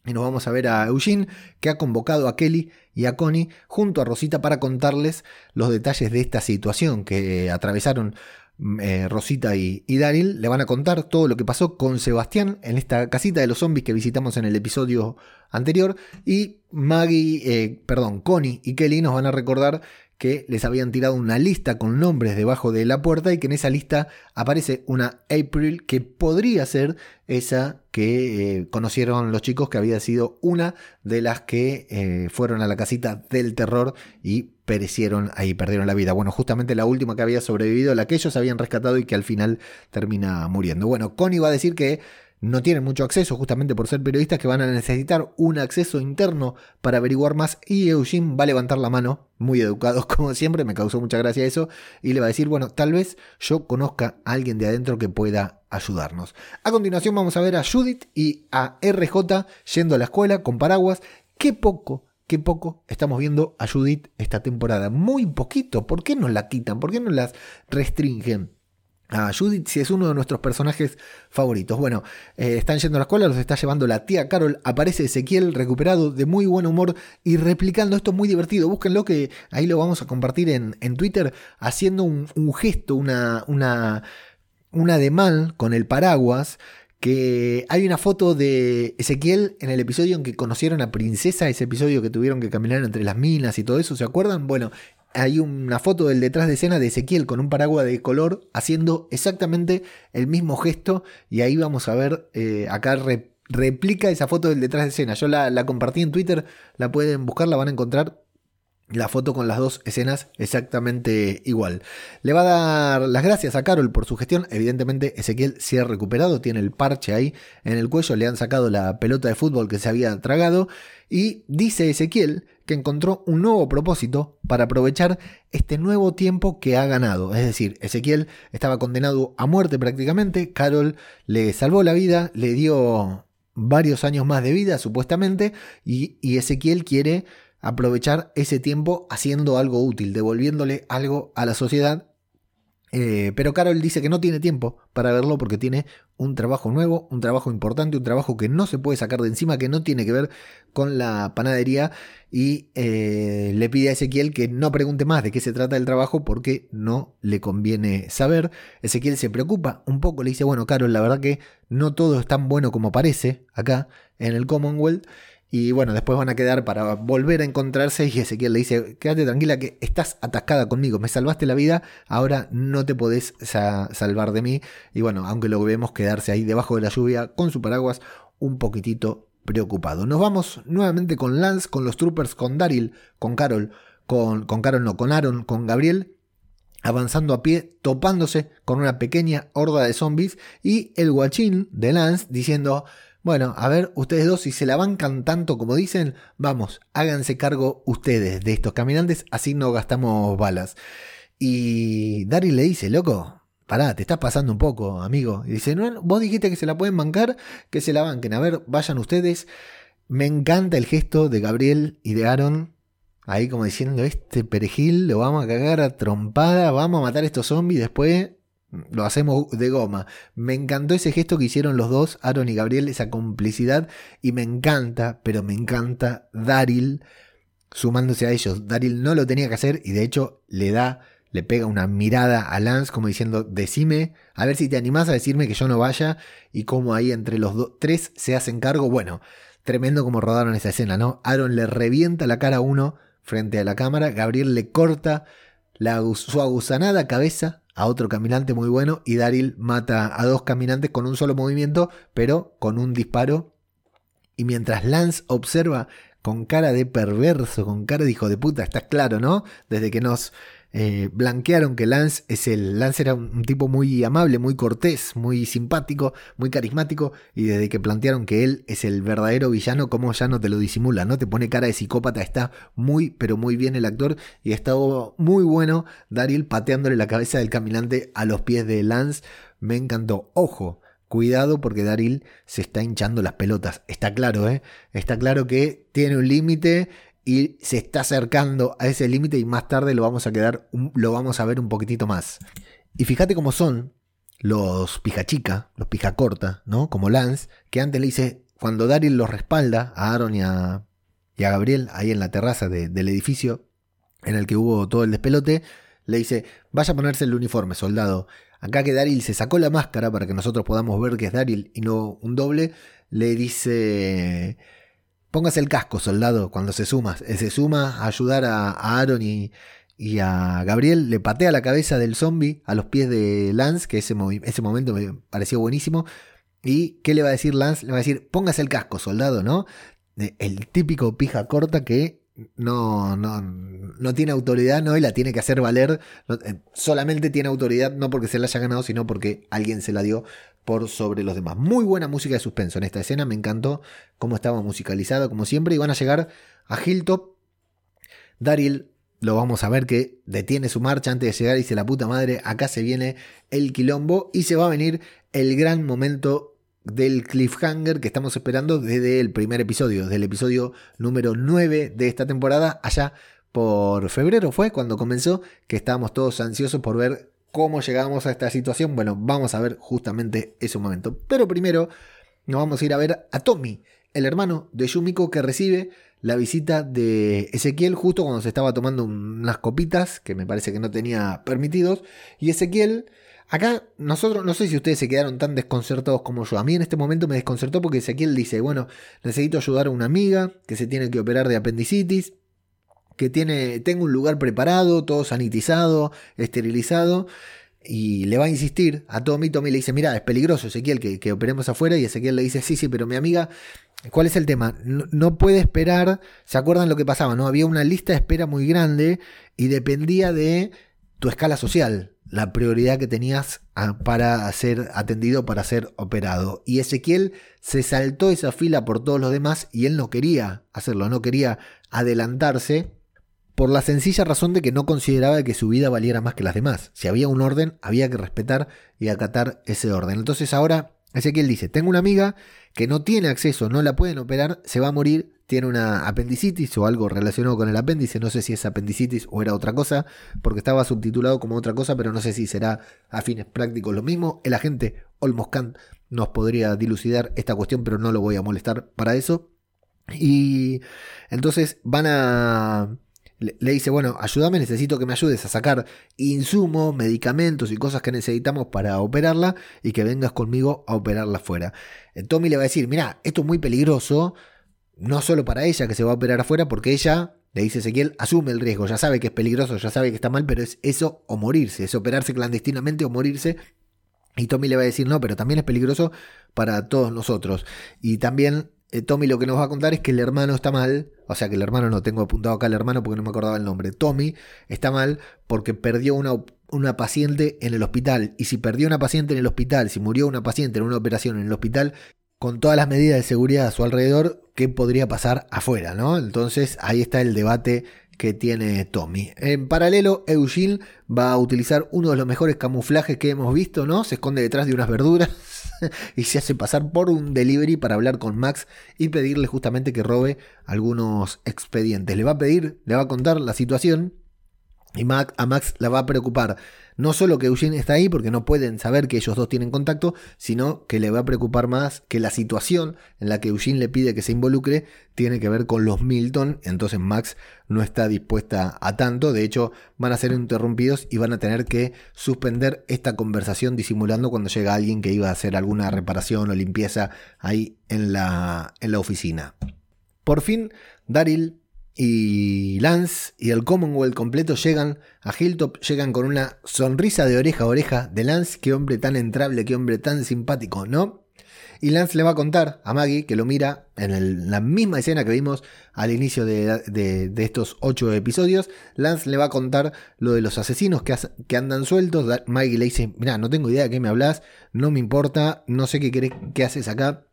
[0.06, 1.26] Y nos vamos a ver a Eugene,
[1.60, 6.10] que ha convocado a Kelly y a Connie junto a Rosita para contarles los detalles
[6.10, 8.14] de esta situación que atravesaron
[8.58, 10.40] mm, eh, Rosita y, Daryl.
[10.40, 13.58] Le van a contar todo lo que pasó con Sebastián en esta casita de los
[13.58, 15.16] zombies que visitamos en el episodio
[15.50, 15.96] anterior.
[16.24, 19.82] Y Maggie, eh, perdón, Connie y Kelly nos van a recordar
[20.18, 23.52] que les habían tirado una lista con nombres debajo de la puerta y que en
[23.52, 29.78] esa lista aparece una April que podría ser esa que eh, conocieron los chicos que
[29.78, 35.30] había sido una de las que eh, fueron a la casita del terror y perecieron
[35.34, 36.12] ahí, perdieron la vida.
[36.12, 39.22] Bueno, justamente la última que había sobrevivido, la que ellos habían rescatado y que al
[39.22, 40.86] final termina muriendo.
[40.86, 42.00] Bueno, Connie va a decir que
[42.46, 46.54] no tienen mucho acceso justamente por ser periodistas que van a necesitar un acceso interno
[46.80, 50.74] para averiguar más y Eugene va a levantar la mano, muy educado como siempre, me
[50.74, 51.68] causó mucha gracia eso,
[52.02, 55.08] y le va a decir, bueno, tal vez yo conozca a alguien de adentro que
[55.08, 56.34] pueda ayudarnos.
[56.62, 60.58] A continuación vamos a ver a Judith y a RJ yendo a la escuela con
[60.58, 61.02] paraguas,
[61.38, 64.90] qué poco qué poco estamos viendo a Judith esta temporada.
[64.90, 65.86] Muy poquito.
[65.86, 66.80] ¿Por qué nos la quitan?
[66.80, 67.34] ¿Por qué nos las
[67.68, 68.55] restringen?
[69.08, 70.98] A Judith si es uno de nuestros personajes
[71.30, 71.78] favoritos.
[71.78, 72.02] Bueno,
[72.36, 76.10] eh, están yendo a la escuela, los está llevando la tía Carol, aparece Ezequiel recuperado
[76.10, 78.68] de muy buen humor y replicando esto muy divertido.
[78.68, 84.02] Búsquenlo que ahí lo vamos a compartir en, en Twitter haciendo un, gesto, una, una,
[84.98, 86.58] de mal con el paraguas.
[86.98, 91.64] Que hay una foto de Ezequiel en el episodio en que conocieron a Princesa, ese
[91.64, 94.46] episodio que tuvieron que caminar entre las minas y todo eso, ¿se acuerdan?
[94.46, 94.72] Bueno,
[95.16, 99.08] hay una foto del detrás de escena de Ezequiel con un paraguas de color haciendo
[99.10, 102.96] exactamente el mismo gesto y ahí vamos a ver, eh, acá
[103.48, 105.14] replica esa foto del detrás de escena.
[105.14, 106.44] Yo la, la compartí en Twitter,
[106.76, 108.22] la pueden buscar, la van a encontrar
[108.88, 111.82] la foto con las dos escenas exactamente igual.
[112.22, 114.46] Le va a dar las gracias a Carol por su gestión.
[114.50, 118.70] Evidentemente Ezequiel se ha recuperado, tiene el parche ahí en el cuello, le han sacado
[118.70, 120.68] la pelota de fútbol que se había tragado
[121.08, 125.18] y dice Ezequiel que encontró un nuevo propósito para aprovechar
[125.52, 127.34] este nuevo tiempo que ha ganado.
[127.34, 133.26] Es decir, Ezequiel estaba condenado a muerte prácticamente, Carol le salvó la vida, le dio
[133.54, 135.52] varios años más de vida supuestamente
[135.84, 137.24] y, Ezequiel quiere
[137.60, 142.06] aprovechar ese tiempo haciendo algo útil, devolviéndole algo a la sociedad
[142.98, 145.84] eh, pero Carol dice que no tiene tiempo para verlo porque tiene
[146.16, 149.58] un trabajo nuevo, un trabajo importante, un trabajo que no se puede sacar de encima,
[149.58, 150.30] que no tiene que ver
[150.72, 151.92] con la panadería
[152.30, 155.84] y eh, le pide a Ezequiel que no pregunte más de qué se trata el
[155.84, 158.50] trabajo porque no le conviene saber.
[158.80, 162.26] Ezequiel se preocupa un poco, le dice, bueno, Carol, la verdad que no todo es
[162.26, 165.06] tan bueno como parece acá en el Commonwealth.
[165.50, 169.24] Y bueno, después van a quedar para volver a encontrarse y Ezequiel le dice, quédate
[169.24, 174.42] tranquila que estás atascada conmigo, me salvaste la vida, ahora no te podés salvar de
[174.42, 174.60] mí.
[174.92, 178.00] Y bueno, aunque lo vemos quedarse ahí debajo de la lluvia con su paraguas,
[178.38, 180.04] un poquitito preocupado.
[180.06, 183.70] Nos vamos nuevamente con Lance, con los troopers, con Daryl, con Carol,
[184.06, 186.16] con, con Carol no, con Aaron, con Gabriel,
[186.82, 192.26] avanzando a pie, topándose con una pequeña horda de zombies y el guachín de Lance
[192.28, 192.84] diciendo,
[193.26, 197.82] bueno, a ver, ustedes dos, si se la bancan tanto como dicen, vamos, háganse cargo
[197.84, 200.76] ustedes de estos caminantes, así no gastamos balas.
[201.36, 205.42] Y Daryl le dice, loco, pará, te estás pasando un poco, amigo.
[205.44, 207.36] Y dice, no, vos dijiste que se la pueden bancar,
[207.68, 208.32] que se la banquen.
[208.32, 209.48] A ver, vayan ustedes.
[210.06, 212.74] Me encanta el gesto de Gabriel y de Aaron.
[213.22, 217.26] Ahí como diciendo, este perejil lo vamos a cagar a trompada, vamos a matar a
[217.26, 218.35] estos zombies, después
[218.70, 220.06] lo hacemos de goma.
[220.34, 223.88] Me encantó ese gesto que hicieron los dos, Aaron y Gabriel, esa complicidad.
[224.22, 227.04] Y me encanta, pero me encanta Daryl
[227.70, 228.66] sumándose a ellos.
[228.66, 231.00] Daryl no lo tenía que hacer y de hecho le da,
[231.30, 235.12] le pega una mirada a Lance como diciendo, decime, a ver si te animás a
[235.12, 236.18] decirme que yo no vaya.
[236.52, 238.90] Y como ahí entre los tres se hacen cargo.
[238.90, 239.20] Bueno,
[239.62, 241.20] tremendo como rodaron esa escena, ¿no?
[241.24, 245.24] Aaron le revienta la cara a uno frente a la cámara, Gabriel le corta
[245.74, 250.90] la, su aguzanada cabeza a otro caminante muy bueno y Daryl mata a dos caminantes
[250.90, 253.54] con un solo movimiento, pero con un disparo.
[254.34, 255.86] Y mientras Lance observa
[256.26, 259.44] con cara de perverso, con cara de hijo de puta, está claro, ¿no?
[259.70, 260.32] Desde que nos
[260.72, 262.80] eh, blanquearon que Lance es el.
[262.80, 267.12] Lance era un, tipo muy amable, muy cortés, muy simpático, muy carismático.
[267.36, 270.58] Y desde que plantearon que él es el verdadero villano, como ya no te lo
[270.58, 271.16] disimula, ¿no?
[271.16, 272.22] Te pone cara de psicópata.
[272.22, 274.16] Está muy, pero muy bien el actor.
[274.42, 274.72] Y está
[275.18, 279.22] muy bueno Daryl pateándole la cabeza del caminante a los pies de Lance.
[279.60, 280.32] Me encantó.
[280.34, 280.80] Ojo.
[281.08, 283.82] Cuidado porque Daryl se está hinchando las pelotas.
[283.86, 284.62] Está claro, ¿eh?
[284.92, 286.88] Está claro que tiene un límite
[287.24, 291.12] y se está acercando a ese límite y más tarde lo vamos a quedar, lo
[291.12, 292.38] vamos a ver un poquitito más.
[292.96, 293.92] Y fíjate cómo son
[294.38, 296.88] los pija chica, los pija corta, ¿no?
[296.88, 300.84] Como Lance, que antes le dice, cuando Daryl los respalda a Aaron y a,
[301.38, 303.66] Gabriel ahí en la terraza del edificio
[304.22, 305.62] en el que hubo todo el despelote,
[306.06, 308.26] le dice, vaya a ponerse el uniforme, soldado.
[308.66, 311.70] Acá que Daryl se sacó la máscara para que nosotros podamos ver que es Daryl
[311.72, 312.72] y no un doble,
[313.10, 314.56] le dice,
[315.30, 317.16] Póngase el casco, soldado, cuando se suma.
[317.26, 319.52] Eh, se suma a ayudar a, Aaron y,
[320.18, 321.10] a Gabriel.
[321.10, 324.94] Le patea la cabeza del zombie a los pies de Lance, que ese, ese momento
[324.94, 326.06] me pareció buenísimo.
[326.64, 327.86] ¿Y qué le va a decir Lance?
[327.86, 329.66] Le va a decir, póngase el casco, soldado, ¿no?
[330.16, 332.25] El típico pija corta que
[332.56, 334.96] no, no, no tiene autoridad, ¿no?
[334.96, 336.00] Y la tiene que hacer valer.
[336.28, 340.02] Eh, solamente tiene autoridad no porque se la haya ganado, sino porque alguien se la
[340.02, 340.24] dio
[340.64, 341.56] por sobre los demás.
[341.56, 343.80] Muy buena música de suspenso en esta escena, me encantó
[344.18, 345.74] cómo estaba musicalizado, como siempre.
[345.74, 346.28] Y van a llegar
[346.66, 347.36] a Hilltop.
[348.38, 351.86] Daryl, lo vamos a ver que detiene su marcha antes de llegar y dice la
[351.86, 353.16] puta madre, acá se viene
[353.50, 355.00] el quilombo y se va a venir
[355.32, 356.55] el gran momento
[356.92, 362.08] del cliffhanger que estamos esperando desde el primer episodio, desde el episodio número 9 de
[362.08, 363.12] esta temporada, allá
[363.50, 368.50] por febrero fue cuando comenzó, que estábamos todos ansiosos por ver cómo llegamos a esta
[368.50, 368.94] situación.
[368.94, 371.18] Bueno, vamos a ver justamente ese momento.
[371.26, 371.88] Pero primero
[372.46, 373.82] nos vamos a ir a ver a Tommy,
[374.14, 379.04] el hermano de Yumiko que recibe la visita de Ezequiel justo cuando se estaba tomando
[379.04, 382.02] unas copitas que me parece que no tenía permitidos.
[382.38, 383.06] Y Ezequiel
[383.48, 386.58] Acá nosotros, no sé si ustedes se quedaron tan desconcertados como yo.
[386.58, 388.88] A mí en este momento me desconcertó porque Ezequiel dice, bueno,
[389.22, 392.32] necesito ayudar a una amiga que se tiene que operar de apendicitis,
[393.16, 397.28] que tiene, tengo un lugar preparado, todo sanitizado, esterilizado.
[397.88, 399.48] Y le va a insistir a Tommy.
[399.48, 401.96] Tommy le dice, mira, es peligroso Ezequiel que, operemos afuera.
[401.96, 403.48] Y Ezequiel le dice, sí, sí, pero mi amiga
[404.10, 404.76] ¿Cuál es el tema?
[404.84, 407.34] No, puede esperar, ¿se acuerdan lo que pasaba?
[407.34, 407.46] ¿no?
[407.46, 409.18] Había una lista de espera muy grande
[409.56, 410.70] y dependía de
[411.18, 416.62] tu escala social la prioridad que tenías ah, para ser atendido, para ser operado.
[416.66, 421.08] Y Ezequiel se saltó esa fila por todos los demás y él no quería hacerlo,
[421.08, 421.58] no quería
[421.90, 422.92] adelantarse
[423.54, 426.54] por la sencilla razón de que no consideraba que su vida valiera más que las
[426.54, 426.90] demás.
[426.94, 430.18] Si había un orden, había que respetar y acatar ese orden.
[430.18, 432.34] Entonces ahora Ezequiel dice, tengo una amiga
[432.76, 436.76] que no tiene acceso, no la pueden operar, se va a morir, tiene una apendicitis
[436.76, 440.04] o algo relacionado con el apéndice, no sé si es apendicitis o era otra cosa,
[440.42, 444.02] porque estaba subtitulado como otra cosa, pero no sé si será a fines prácticos lo
[444.02, 444.42] mismo.
[444.44, 445.48] El agente Olmos
[446.10, 449.48] nos podría dilucidar esta cuestión, pero no lo voy a molestar para eso.
[450.12, 450.82] Y
[451.30, 452.98] entonces van a
[453.38, 455.84] le, dice, bueno, ayúdame, necesito que me ayudes a sacar
[456.16, 461.74] insumos, medicamentos y cosas que necesitamos para operarla y que vengas conmigo a operarla afuera.
[462.28, 464.34] Tommy le va a decir, mira, esto es muy peligroso,
[464.96, 468.14] no solo para ella que se va a operar afuera, porque ella, le dice Ezequiel,
[468.18, 470.78] asume el riesgo, ya sabe que es peligroso, ya sabe que está mal, pero es
[470.82, 473.56] eso o morirse, es operarse clandestinamente o morirse.
[474.38, 476.12] Y Tommy le va a decir, no, pero también es peligroso
[476.54, 477.64] para todos nosotros.
[478.00, 480.70] Y también eh, Tommy lo que nos va a contar es que el hermano está
[480.70, 483.30] mal, o sea que el hermano no tengo apuntado acá el hermano porque no me
[483.30, 483.90] acordaba el nombre.
[483.92, 484.34] Tommy
[484.68, 486.32] está mal porque perdió una,
[486.70, 488.34] una paciente en el hospital.
[488.38, 491.38] Y si perdió una paciente en el hospital, si murió una paciente en una operación
[491.38, 491.94] en el hospital,
[492.38, 495.94] con todas las medidas de seguridad a su alrededor, ¿qué podría pasar afuera?
[495.94, 496.18] ¿no?
[496.18, 497.84] Entonces ahí está el debate
[498.18, 499.32] que tiene Tommy.
[499.36, 500.78] En paralelo, Eugene
[501.10, 504.04] va a utilizar uno de los mejores camuflajes que hemos visto, ¿no?
[504.04, 505.30] Se esconde detrás de unas verduras
[506.16, 508.66] y se hace pasar por un delivery para hablar con Max
[508.98, 512.16] y pedirle justamente que robe algunos expedientes.
[512.16, 514.12] Le va a pedir, le va a contar la situación
[514.96, 516.56] y a Max la va a preocupar
[516.96, 520.14] no solo que Eugene está ahí porque no pueden saber que ellos dos tienen contacto,
[520.38, 523.88] sino que le va a preocupar más que la situación en la que Eugene le
[523.88, 527.36] pide que se involucre tiene que ver con los Milton, entonces Max
[527.68, 531.64] no está dispuesta a tanto, de hecho van a ser interrumpidos y van a tener
[531.64, 536.54] que suspender esta conversación disimulando cuando llega alguien que iba a hacer alguna reparación o
[536.54, 539.54] limpieza ahí en la, en la oficina.
[540.24, 540.72] Por fin,
[541.06, 541.60] Daryl
[541.96, 547.64] y Lance y el Commonwealth completo llegan a Hilltop, llegan con una sonrisa de oreja
[547.64, 551.24] a oreja de Lance, qué hombre tan entrable, qué hombre tan simpático, ¿no?
[551.80, 555.24] Y Lance le va a contar a Maggie, que lo mira en la misma escena
[555.24, 558.70] que vimos al inicio de, estos ocho episodios.
[558.94, 561.14] Lance le va a contar lo de los asesinos que,
[561.46, 562.26] que andan sueltos.
[562.46, 565.86] Maggie le dice, mira, no tengo idea de qué me hablas, no me importa, no
[565.86, 567.26] sé qué, qué haces acá.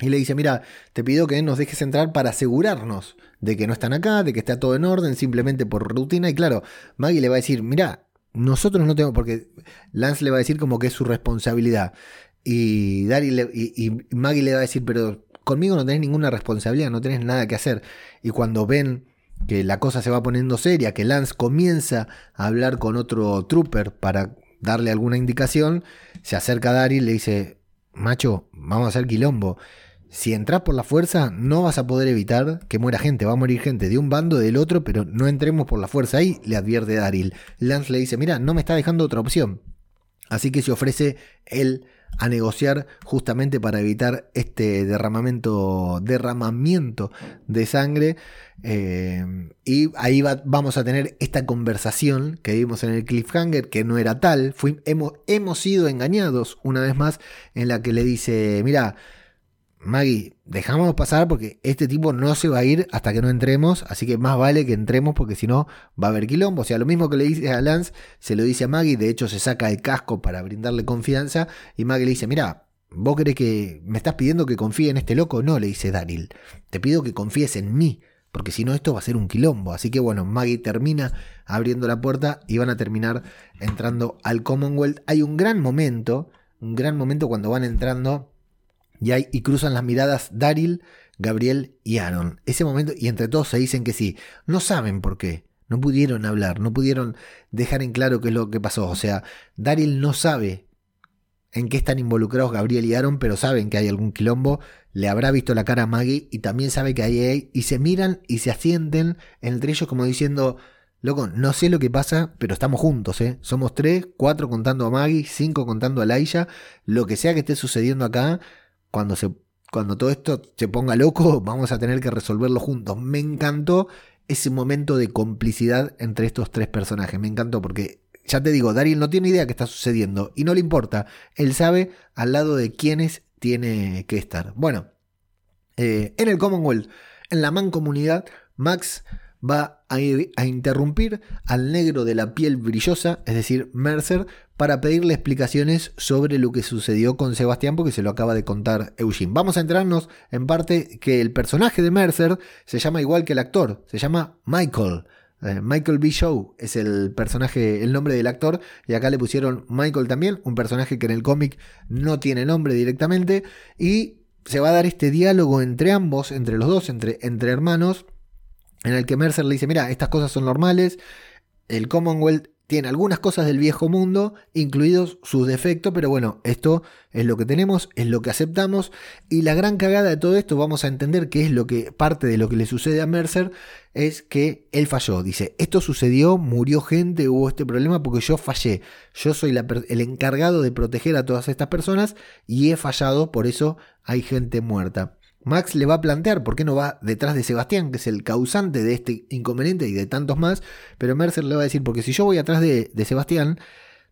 [0.00, 0.62] Y le dice, mira,
[0.94, 4.38] te pido que nos dejes entrar para asegurarnos de que no están acá, de que
[4.38, 6.30] está todo en orden, simplemente por rutina.
[6.30, 6.62] Y claro,
[6.96, 9.48] Maggie le va a decir, mira, nosotros no tenemos, porque
[9.92, 11.92] Lance le va a decir como que es su responsabilidad.
[12.44, 17.00] Y, Daryl y, Maggie le va a decir, pero conmigo no tenés ninguna responsabilidad, no
[17.00, 17.82] tenés nada que hacer.
[18.22, 19.06] Y cuando ven
[19.48, 23.92] que la cosa se va poniendo seria, que Lance comienza a hablar con otro trooper
[23.92, 25.82] para darle alguna indicación,
[26.22, 27.58] se acerca a Daryl y le dice,
[27.92, 29.58] macho, vamos a hacer quilombo
[30.12, 33.24] si entras por la fuerza, no vas a poder evitar que muera gente.
[33.24, 36.18] Va a morir gente de un bando del otro, pero no entremos por la fuerza
[36.18, 37.32] ahí, le advierte Daryl.
[37.58, 39.62] Lance le dice, mira, no me está dejando otra opción.
[40.28, 41.86] Así que se ofrece él
[42.18, 47.10] a negociar justamente para evitar este derramamiento, derramamiento
[47.46, 48.16] de sangre.
[48.62, 49.24] Eh,
[49.64, 54.20] y ahí vamos a tener esta conversación que vimos en el cliffhanger, que no era
[54.20, 54.54] tal.
[54.84, 57.18] hemos, hemos sido engañados una vez más,
[57.54, 58.94] en la que le dice, mira,
[59.84, 63.84] Maggie, dejamos pasar porque este tipo no se va a ir hasta que no entremos,
[63.88, 65.66] así que más vale que entremos porque si no
[66.00, 66.62] va a haber quilombo.
[66.62, 69.08] O sea, lo mismo que le dice a Lance, se lo dice a Maggie, de
[69.08, 73.34] hecho se saca el casco para brindarle confianza y Maggie le dice, mira, ¿vos querés
[73.34, 75.42] que me estás pidiendo que confíe en este loco?
[75.42, 76.28] No, le dice Daryl,
[76.70, 79.72] te pido que confíes en mí, porque si no esto va a ser un quilombo.
[79.72, 81.12] Así que bueno, Maggie termina
[81.44, 83.24] abriendo la puerta y van a terminar
[83.58, 85.00] entrando al Commonwealth.
[85.06, 88.31] Hay un gran momento, un gran momento cuando van entrando
[89.02, 90.82] y, cruzan las miradas Daryl,
[91.18, 92.40] Gabriel y Aaron.
[92.46, 94.16] Ese momento, y entre todos se dicen que sí.
[94.46, 95.44] No saben por qué.
[95.68, 97.16] No pudieron hablar, no pudieron
[97.50, 98.88] dejar en claro qué es lo que pasó.
[98.88, 99.24] O sea,
[99.56, 100.66] Daryl no sabe
[101.52, 104.60] en qué están involucrados Gabriel y Aaron, pero saben que hay algún quilombo.
[104.92, 108.20] Le habrá visto la cara a Maggie y también sabe que hay y se miran
[108.26, 110.58] y se asienten entre ellos como diciendo,
[111.00, 113.38] loco, no sé lo que pasa, pero estamos juntos, ¿eh?
[113.40, 116.48] Somos tres, cuatro contando a Maggie, cinco contando a Laisha,
[116.84, 118.40] lo que sea que esté sucediendo acá,
[118.92, 119.32] cuando, se,
[119.72, 122.96] cuando todo esto se ponga loco, vamos a tener que resolverlo juntos.
[122.96, 123.88] Me encantó
[124.28, 127.18] ese momento de complicidad entre estos tres personajes.
[127.18, 130.54] Me encantó porque, ya te digo, Daryl no tiene idea qué está sucediendo y no
[130.54, 131.06] le importa.
[131.34, 134.52] Él sabe al lado de quiénes tiene que estar.
[134.54, 134.86] Bueno,
[135.76, 136.88] eh, en el Commonwealth,
[137.30, 138.26] en la mancomunidad,
[138.56, 139.04] Max
[139.48, 144.26] va a ir a interrumpir al negro de la piel brillosa, es decir, Mercer,
[144.56, 148.94] para pedirle explicaciones sobre lo que sucedió con Sebastián, porque se lo acaba de contar
[148.96, 149.32] Eugene.
[149.34, 153.40] Vamos a enterarnos en parte que el personaje de Mercer se llama igual que el
[153.40, 155.04] actor, se llama Michael.
[155.42, 156.10] Eh, Michael B.
[156.10, 160.54] Show es el personaje, el nombre del actor, y acá le pusieron Michael también, un
[160.54, 163.42] personaje que en el cómic no tiene nombre directamente,
[163.76, 168.06] y se va a dar este diálogo entre ambos, entre los dos, entre, entre hermanos,
[168.84, 170.98] en el que Mercer le dice, mira, estas cosas son normales,
[171.68, 177.26] el Commonwealth tiene algunas cosas del viejo mundo, incluidos sus defectos, pero bueno, esto es
[177.26, 178.92] lo que tenemos, es lo que aceptamos.
[179.28, 182.26] Y la gran cagada de todo esto, vamos a entender que es lo que parte
[182.26, 183.52] de lo que le sucede a Mercer,
[183.92, 185.22] es que él falló.
[185.22, 188.80] Dice, esto sucedió, murió gente, hubo este problema porque yo fallé.
[189.12, 192.16] Yo soy el encargado de proteger a todas estas personas
[192.46, 195.18] y he fallado, por eso hay gente muerta.
[195.44, 198.22] Max le va a plantear por qué no va detrás de Sebastián, que es el
[198.22, 200.62] causante de este inconveniente y de tantos más,
[200.98, 203.58] pero Mercer le va a decir, porque si yo voy atrás de, Sebastián,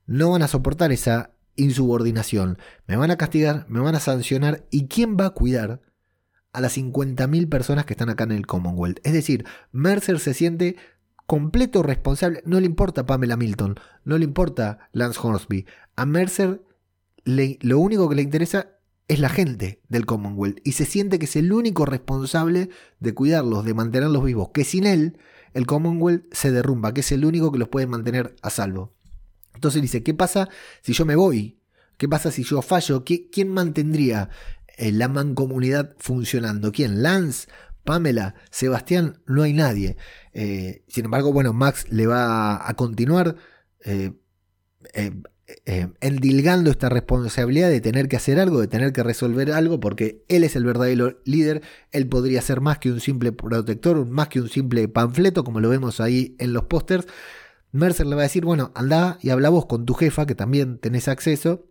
[0.07, 4.87] no van a soportar esa insubordinación, me van a castigar, me van a sancionar, ¿y
[4.87, 5.81] quién va a cuidar
[6.53, 8.99] a las 50.000 personas que están acá en el Commonwealth?
[9.05, 10.77] Es decir, Mercer se siente
[11.27, 16.63] completo responsable, no le importa Pamela Milton, no le importa Lance Hornsby, a Mercer
[17.25, 18.80] lo único que le interesa
[19.11, 22.71] es la gente del Commonwealth y se siente que es el único responsable
[23.01, 25.19] de cuidarlos, de mantenerlos vivos, que sin él
[25.53, 28.95] el Commonwealth se derrumba, que es el único que los puede mantener a salvo.
[29.53, 30.49] Entonces dice, ¿qué pasa
[30.83, 31.59] si yo me voy?
[31.97, 33.05] ¿Qué pasa si yo fallo?
[33.05, 34.31] ¿Quién mantendría
[34.79, 36.71] eh, la mancomunidad funcionando?
[36.71, 37.03] ¿Quién?
[37.03, 37.49] ¿Lance?
[37.83, 39.97] Pamela, Sebastián, no hay nadie.
[40.33, 43.35] Eh, sin embargo, bueno, Max le va a continuar
[43.85, 44.13] eh,
[46.01, 50.45] endilgando esta responsabilidad de tener que hacer algo, de tener que resolver algo, porque él
[50.45, 54.49] es el verdadero líder, él podría ser más que un simple protector, más que un
[54.49, 57.07] simple panfleto, como lo vemos ahí en los pósters.
[57.73, 60.79] Mercer le va a decir, bueno, anda y habla vos con tu jefa, que también
[60.79, 61.70] tenés acceso,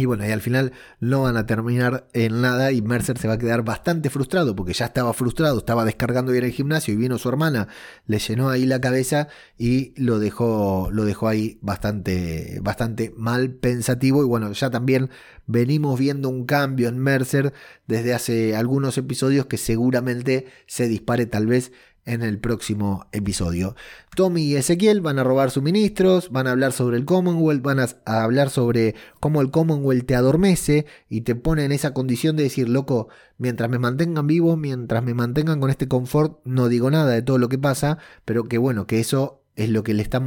[0.00, 3.34] y bueno, y al final no van a terminar en nada y Mercer se va
[3.34, 7.18] a quedar bastante frustrado porque ya estaba frustrado, estaba descargando ir al gimnasio y vino
[7.18, 7.68] su hermana,
[8.06, 14.22] le llenó ahí la cabeza y lo dejó, lo dejó ahí bastante, bastante mal pensativo.
[14.22, 15.10] Y bueno, ya también
[15.46, 17.52] venimos viendo un cambio en Mercer
[17.86, 21.72] desde hace algunos episodios que seguramente se dispare tal vez
[22.04, 23.74] en el próximo episodio.
[24.16, 27.88] Tommy y Ezequiel van a robar suministros, van a hablar sobre el Commonwealth, van a,
[28.04, 32.68] hablar sobre cómo el Commonwealth te adormece y te pone en esa condición de decir,
[32.68, 33.08] loco,
[33.38, 37.38] mientras me mantengan vivo, mientras me mantengan con este confort, no digo nada de todo
[37.38, 40.20] lo que pasa, pero que bueno, que eso es lo que le está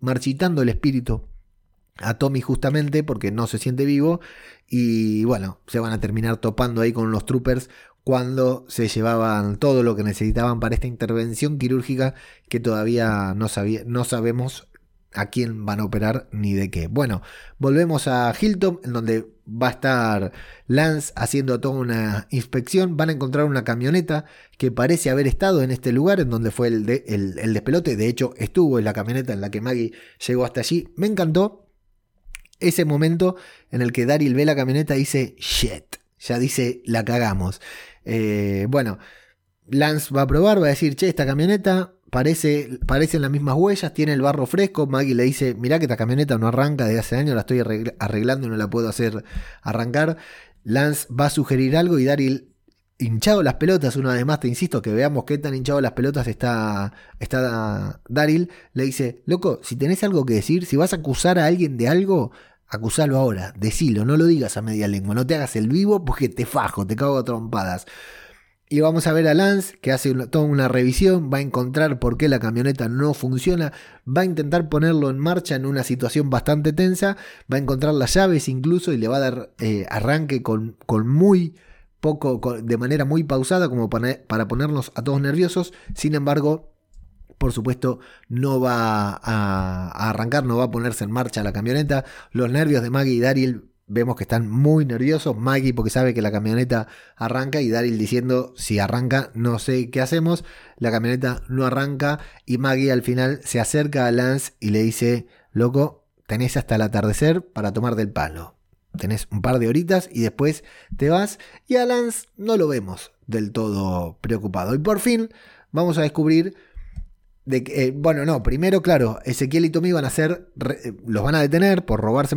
[0.00, 1.22] marchitando el espíritu
[1.98, 4.20] a Tommy justamente porque no se siente vivo
[4.68, 7.70] y bueno, se van a terminar topando ahí con los troopers
[8.06, 12.14] cuando se llevaban todo lo que necesitaban para esta intervención quirúrgica
[12.48, 13.48] que todavía no,
[13.86, 14.68] no sabemos
[15.12, 16.86] a quién van a operar ni de qué.
[16.86, 17.22] Bueno,
[17.58, 20.32] volvemos a Hilton, en donde va a estar
[20.68, 22.96] Lance haciendo toda una inspección.
[22.96, 24.24] Van a encontrar una camioneta
[24.56, 27.96] que parece haber estado en este lugar, en donde fue el, el despelote.
[27.96, 29.90] De hecho, estuvo en la camioneta en la que Maggie
[30.24, 30.86] llegó hasta allí.
[30.94, 31.66] Me encantó
[32.60, 33.34] ese momento
[33.72, 37.60] en el que Daryl ve la camioneta y dice, shit, ya dice, la cagamos.
[38.06, 38.98] Eh, bueno,
[39.68, 43.92] Lance va a probar, va a decir, che, esta camioneta parece, parecen las mismas huellas,
[43.92, 44.86] tiene el barro fresco.
[44.86, 47.60] Maggie le dice, mirá que esta camioneta no arranca desde hace años, la estoy
[47.98, 49.24] arreglando y no la puedo hacer
[49.62, 50.16] arrancar.
[50.64, 52.52] Lance va a sugerir algo y Daryl
[52.98, 56.26] hinchado las pelotas, una vez más te insisto que veamos qué tan hinchado las pelotas
[56.28, 61.38] está, está Daryl, le dice, loco, si tenés algo que decir, si vas a acusar
[61.38, 62.32] a alguien de algo,
[62.68, 66.28] acusalo ahora, decilo, no lo digas a media lengua, no te hagas el vivo porque
[66.28, 67.86] te fajo, te cago a trompadas.
[68.68, 72.16] Y vamos a ver a Lance que hace toda una revisión, va a encontrar por
[72.16, 73.72] qué la camioneta no funciona,
[74.06, 77.16] va a intentar ponerlo en marcha en una situación bastante tensa,
[77.52, 81.06] va a encontrar las llaves incluso y le va a dar eh, arranque con, con,
[81.06, 81.54] muy
[82.00, 85.72] poco, de manera muy pausada como para ponernos a todos nerviosos.
[85.94, 86.75] Sin embargo,
[87.38, 92.04] por supuesto, no va a, arrancar, no va a ponerse en marcha la camioneta.
[92.32, 95.36] Los nervios de Maggie y Daryl vemos que están muy nerviosos.
[95.36, 100.00] Maggie porque sabe que la camioneta arranca y Daryl diciendo si arranca no sé qué
[100.00, 100.44] hacemos.
[100.78, 105.26] La camioneta no arranca y Maggie al final se acerca a Lance y le dice,
[105.52, 108.56] loco, tenés hasta el atardecer para tomar del palo.
[108.98, 110.64] Tenés un par de horitas y después
[110.96, 114.74] te vas y a Lance no lo vemos del todo preocupado.
[114.74, 115.28] Y por fin
[115.70, 116.56] vamos a descubrir
[117.46, 120.48] de eh, bueno, no, primero, claro, Ezequiel y Tommy van a ser,
[120.84, 122.36] eh, los van a detener por robarse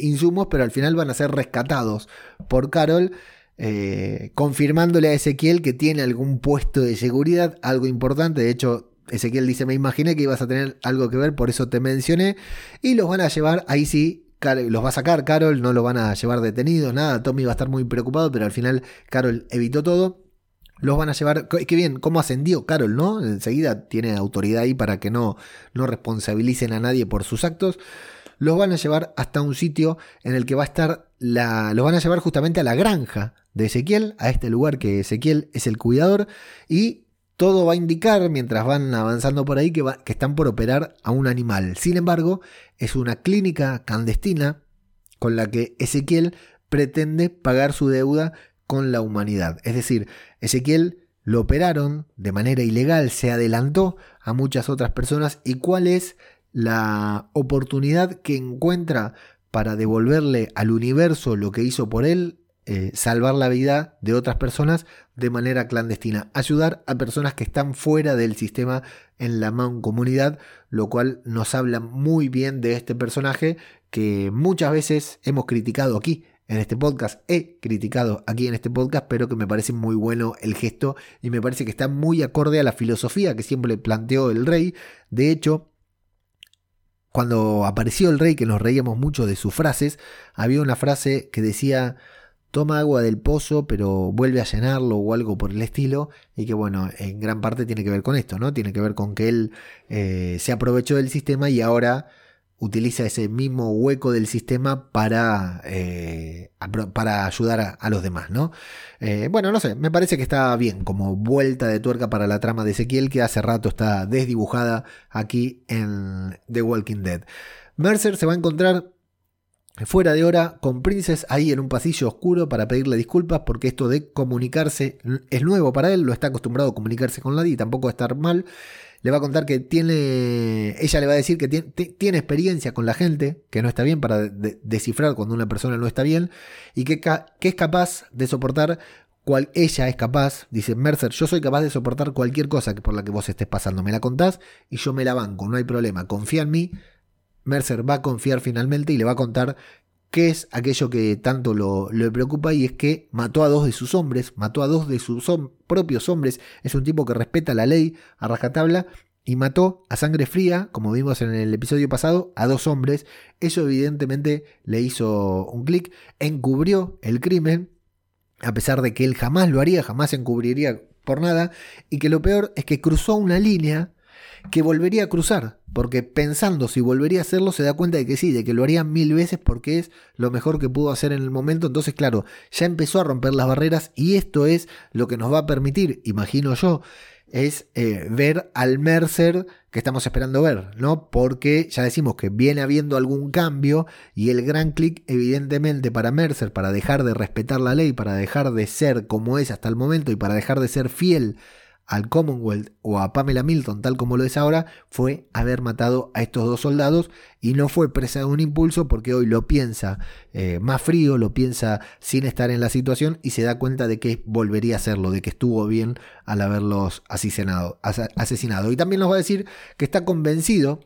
[0.00, 2.08] insumos, pero al final van a ser rescatados
[2.48, 3.12] por Carol,
[3.56, 9.46] eh, confirmándole a Ezequiel que tiene algún puesto de seguridad, algo importante, de hecho, Ezequiel
[9.46, 12.36] dice, me imaginé que ibas a tener algo que ver, por eso te mencioné,
[12.82, 14.26] y los van a llevar, ahí sí,
[14.68, 17.54] los va a sacar Carol, no lo van a llevar detenidos, nada, Tommy va a
[17.54, 20.23] estar muy preocupado, pero al final Carol evitó todo
[20.84, 21.48] los van a llevar.
[21.48, 23.24] Qué bien, cómo ascendió Carol, ¿no?
[23.24, 25.36] Enseguida tiene autoridad ahí para que no,
[25.72, 27.78] no responsabilicen a nadie por sus actos.
[28.36, 31.86] Los van a llevar hasta un sitio en el que va a estar la, los
[31.86, 35.66] van a llevar justamente a la granja de Ezequiel, a este lugar que Ezequiel es
[35.66, 36.26] el cuidador,
[36.68, 37.06] y
[37.36, 41.12] todo va a indicar, mientras van avanzando por ahí, que, que están por operar a
[41.12, 41.78] un animal.
[41.78, 42.42] Sin embargo,
[42.76, 44.62] es una clínica clandestina
[45.18, 46.36] con la que Ezequiel
[46.68, 48.34] pretende pagar su deuda
[48.66, 49.58] con la humanidad.
[49.64, 50.08] Es decir,
[50.40, 56.16] Ezequiel lo operaron de manera ilegal, se adelantó a muchas otras personas y cuál es
[56.52, 59.14] la oportunidad que encuentra
[59.50, 64.36] para devolverle al universo lo que hizo por él, eh, salvar la vida de otras
[64.36, 64.86] personas
[65.16, 68.82] de manera clandestina, ayudar a personas que están fuera del sistema
[69.18, 70.38] en la comunidad,
[70.70, 73.56] lo cual nos habla muy bien de este personaje
[73.90, 79.06] que muchas veces hemos criticado aquí en este podcast, he criticado aquí en este podcast,
[79.08, 82.60] pero que me parece muy bueno el gesto y me parece que está muy acorde
[82.60, 84.74] a la filosofía que siempre planteó el rey.
[85.10, 85.70] De hecho,
[87.10, 89.98] cuando apareció el rey, que nos reíamos mucho de sus frases,
[90.34, 91.96] había una frase que decía,
[92.50, 96.54] toma agua del pozo, pero vuelve a llenarlo o algo por el estilo, y que
[96.54, 98.52] bueno, en gran parte tiene que ver con esto, ¿no?
[98.52, 99.52] Tiene que ver con que él
[99.88, 102.08] eh, se aprovechó del sistema y ahora
[102.64, 106.50] utiliza ese mismo hueco del sistema para, eh,
[106.92, 108.52] para ayudar a, los demás, ¿no?
[109.00, 112.40] Eh, bueno, no sé, me parece que está bien como vuelta de tuerca para la
[112.40, 117.24] trama de Ezequiel que hace rato está desdibujada aquí en The Walking Dead.
[117.76, 118.90] Mercer se va a encontrar
[119.84, 123.88] fuera de hora con Princess ahí en un pasillo oscuro para pedirle disculpas porque esto
[123.88, 124.98] de comunicarse
[125.30, 128.46] es nuevo para él, lo está acostumbrado a comunicarse con nadie y tampoco estar mal
[129.04, 132.86] le va a contar que tiene, ella le va a decir que tiene, experiencia con
[132.86, 136.30] la gente, que no está bien para descifrar cuando una persona no está bien,
[136.74, 138.78] y que, que es capaz de soportar
[139.22, 143.04] cual ella es capaz, dice Mercer, yo soy capaz de soportar cualquier cosa por la
[143.04, 144.40] que vos estés pasando, me la contás
[144.70, 146.70] y yo me la banco, no hay problema, confía en mí.
[147.44, 149.56] Mercer va a confiar finalmente y le va a contar
[150.14, 153.96] qué es aquello que tanto lo, preocupa y es que mató a dos de sus
[153.96, 155.28] hombres, mató a dos de sus
[155.66, 158.86] propios hombres, es un tipo que respeta la ley a rajatabla
[159.24, 163.06] y mató a sangre fría, como vimos en el episodio pasado, a dos hombres.
[163.40, 167.70] Eso evidentemente le hizo un clic, encubrió el crimen,
[168.38, 171.50] a pesar de que él jamás lo haría, jamás encubriría por nada,
[171.90, 173.93] y que lo peor es que cruzó una línea
[174.50, 178.16] que volvería a cruzar, porque pensando si volvería a hacerlo se da cuenta de que
[178.16, 181.22] sí, de que lo haría mil veces porque es lo mejor que pudo hacer en
[181.22, 185.16] el momento, entonces claro, ya empezó a romper las barreras y esto es lo que
[185.16, 186.82] nos va a permitir, imagino yo,
[187.34, 191.10] es eh, ver al Mercer que estamos esperando ver, ¿no?
[191.10, 196.52] Porque ya decimos que viene habiendo algún cambio y el gran clic evidentemente para Mercer,
[196.52, 200.12] para dejar de respetar la ley, para dejar de ser como es hasta el momento
[200.12, 201.36] y para dejar de ser fiel
[201.86, 206.22] al Commonwealth o a Pamela Milton, tal como lo es ahora, fue haber matado a
[206.22, 207.10] estos dos soldados
[207.40, 209.98] y no fue presa de un impulso porque hoy lo piensa
[210.32, 213.98] eh, más frío, lo piensa sin estar en la situación y se da cuenta de
[213.98, 217.78] que volvería a hacerlo, de que estuvo bien al haberlos asesinado.
[217.82, 218.72] asesinado.
[218.72, 220.80] Y también nos va a decir que está convencido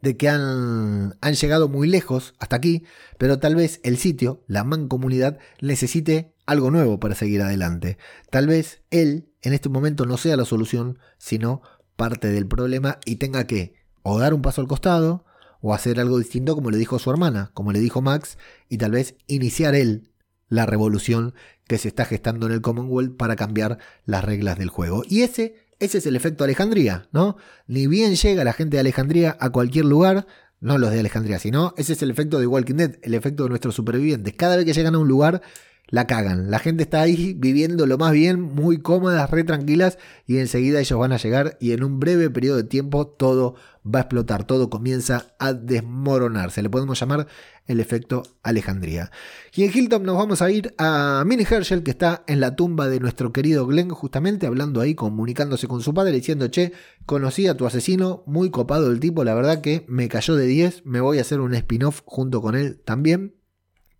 [0.00, 2.84] de que han, han llegado muy lejos hasta aquí,
[3.18, 7.98] pero tal vez el sitio, la mancomunidad, necesite algo nuevo para seguir adelante.
[8.30, 11.62] Tal vez él en este momento no sea la solución, sino
[11.96, 15.24] parte del problema y tenga que o dar un paso al costado
[15.60, 18.36] o hacer algo distinto como le dijo su hermana, como le dijo Max,
[18.68, 20.10] y tal vez iniciar él
[20.48, 21.34] la revolución
[21.66, 25.02] que se está gestando en el Commonwealth para cambiar las reglas del juego.
[25.08, 27.36] Y ese ese es el efecto Alejandría, ¿no?
[27.66, 30.26] Ni bien llega la gente de Alejandría a cualquier lugar,
[30.60, 33.50] no los de Alejandría, sino ese es el efecto de Walking Dead, el efecto de
[33.50, 34.34] nuestros supervivientes.
[34.34, 35.42] Cada vez que llegan a un lugar,
[35.88, 36.50] la cagan.
[36.50, 40.98] La gente está ahí viviendo lo más bien, muy cómodas, re tranquilas, y enseguida ellos
[40.98, 43.54] van a llegar y en un breve periodo de tiempo todo
[43.84, 46.62] va a explotar, todo comienza a desmoronarse.
[46.62, 47.26] Le podemos llamar
[47.66, 49.10] el efecto Alejandría.
[49.54, 52.88] Y en Hilton nos vamos a ir a Minnie Herschel, que está en la tumba
[52.88, 56.72] de nuestro querido Glenn, justamente hablando ahí, comunicándose con su padre, diciendo, che,
[57.06, 60.86] conocí a tu asesino, muy copado el tipo, la verdad que me cayó de 10,
[60.86, 63.34] me voy a hacer un spin-off junto con él también.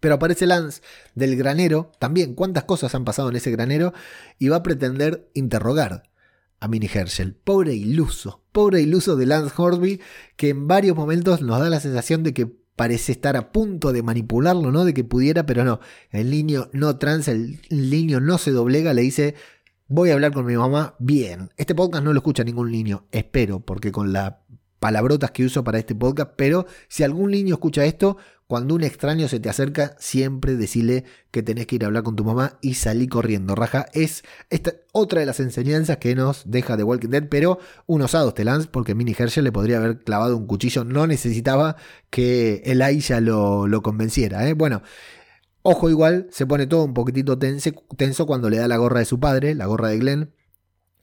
[0.05, 0.83] Pero aparece Lance
[1.15, 3.95] del granero, también cuántas cosas han pasado en ese granero,
[4.39, 6.11] y va a pretender interrogar
[6.61, 7.35] a Minnie Herschel.
[7.35, 10.03] Pobre iluso, pobre iluso de Lance Horby,
[10.37, 12.45] que en varios momentos nos da la sensación de que
[12.77, 14.85] parece estar a punto de manipularlo, ¿no?
[14.85, 15.81] De que pudiera, pero no.
[16.11, 19.37] El niño no transa, el niño no se doblega, le dice,
[19.87, 21.49] voy a hablar con mi mamá bien.
[21.57, 24.35] Este podcast no lo escucha ningún niño, espero, porque con las
[24.85, 29.27] palabrotas que uso para este podcast, pero si algún niño escucha esto, cuando un extraño
[29.29, 32.75] se te acerca, siempre decirle que tenés que ir a hablar con tu mamá y
[32.75, 33.55] salí corriendo.
[33.55, 38.03] Raja es esta, otra de las enseñanzas que nos deja de Walking Dead, pero un
[38.03, 41.77] osado te Lance, porque Minnie Herschel le podría haber clavado un cuchillo, no necesitaba
[42.11, 44.47] que el Aisha lo, lo convenciera.
[44.49, 44.53] ¿eh?
[44.53, 44.83] Bueno,
[45.67, 49.19] Ojo igual, se pone todo un poquitito tenso cuando le da la gorra de su
[49.19, 50.35] padre, la gorra de Glenn,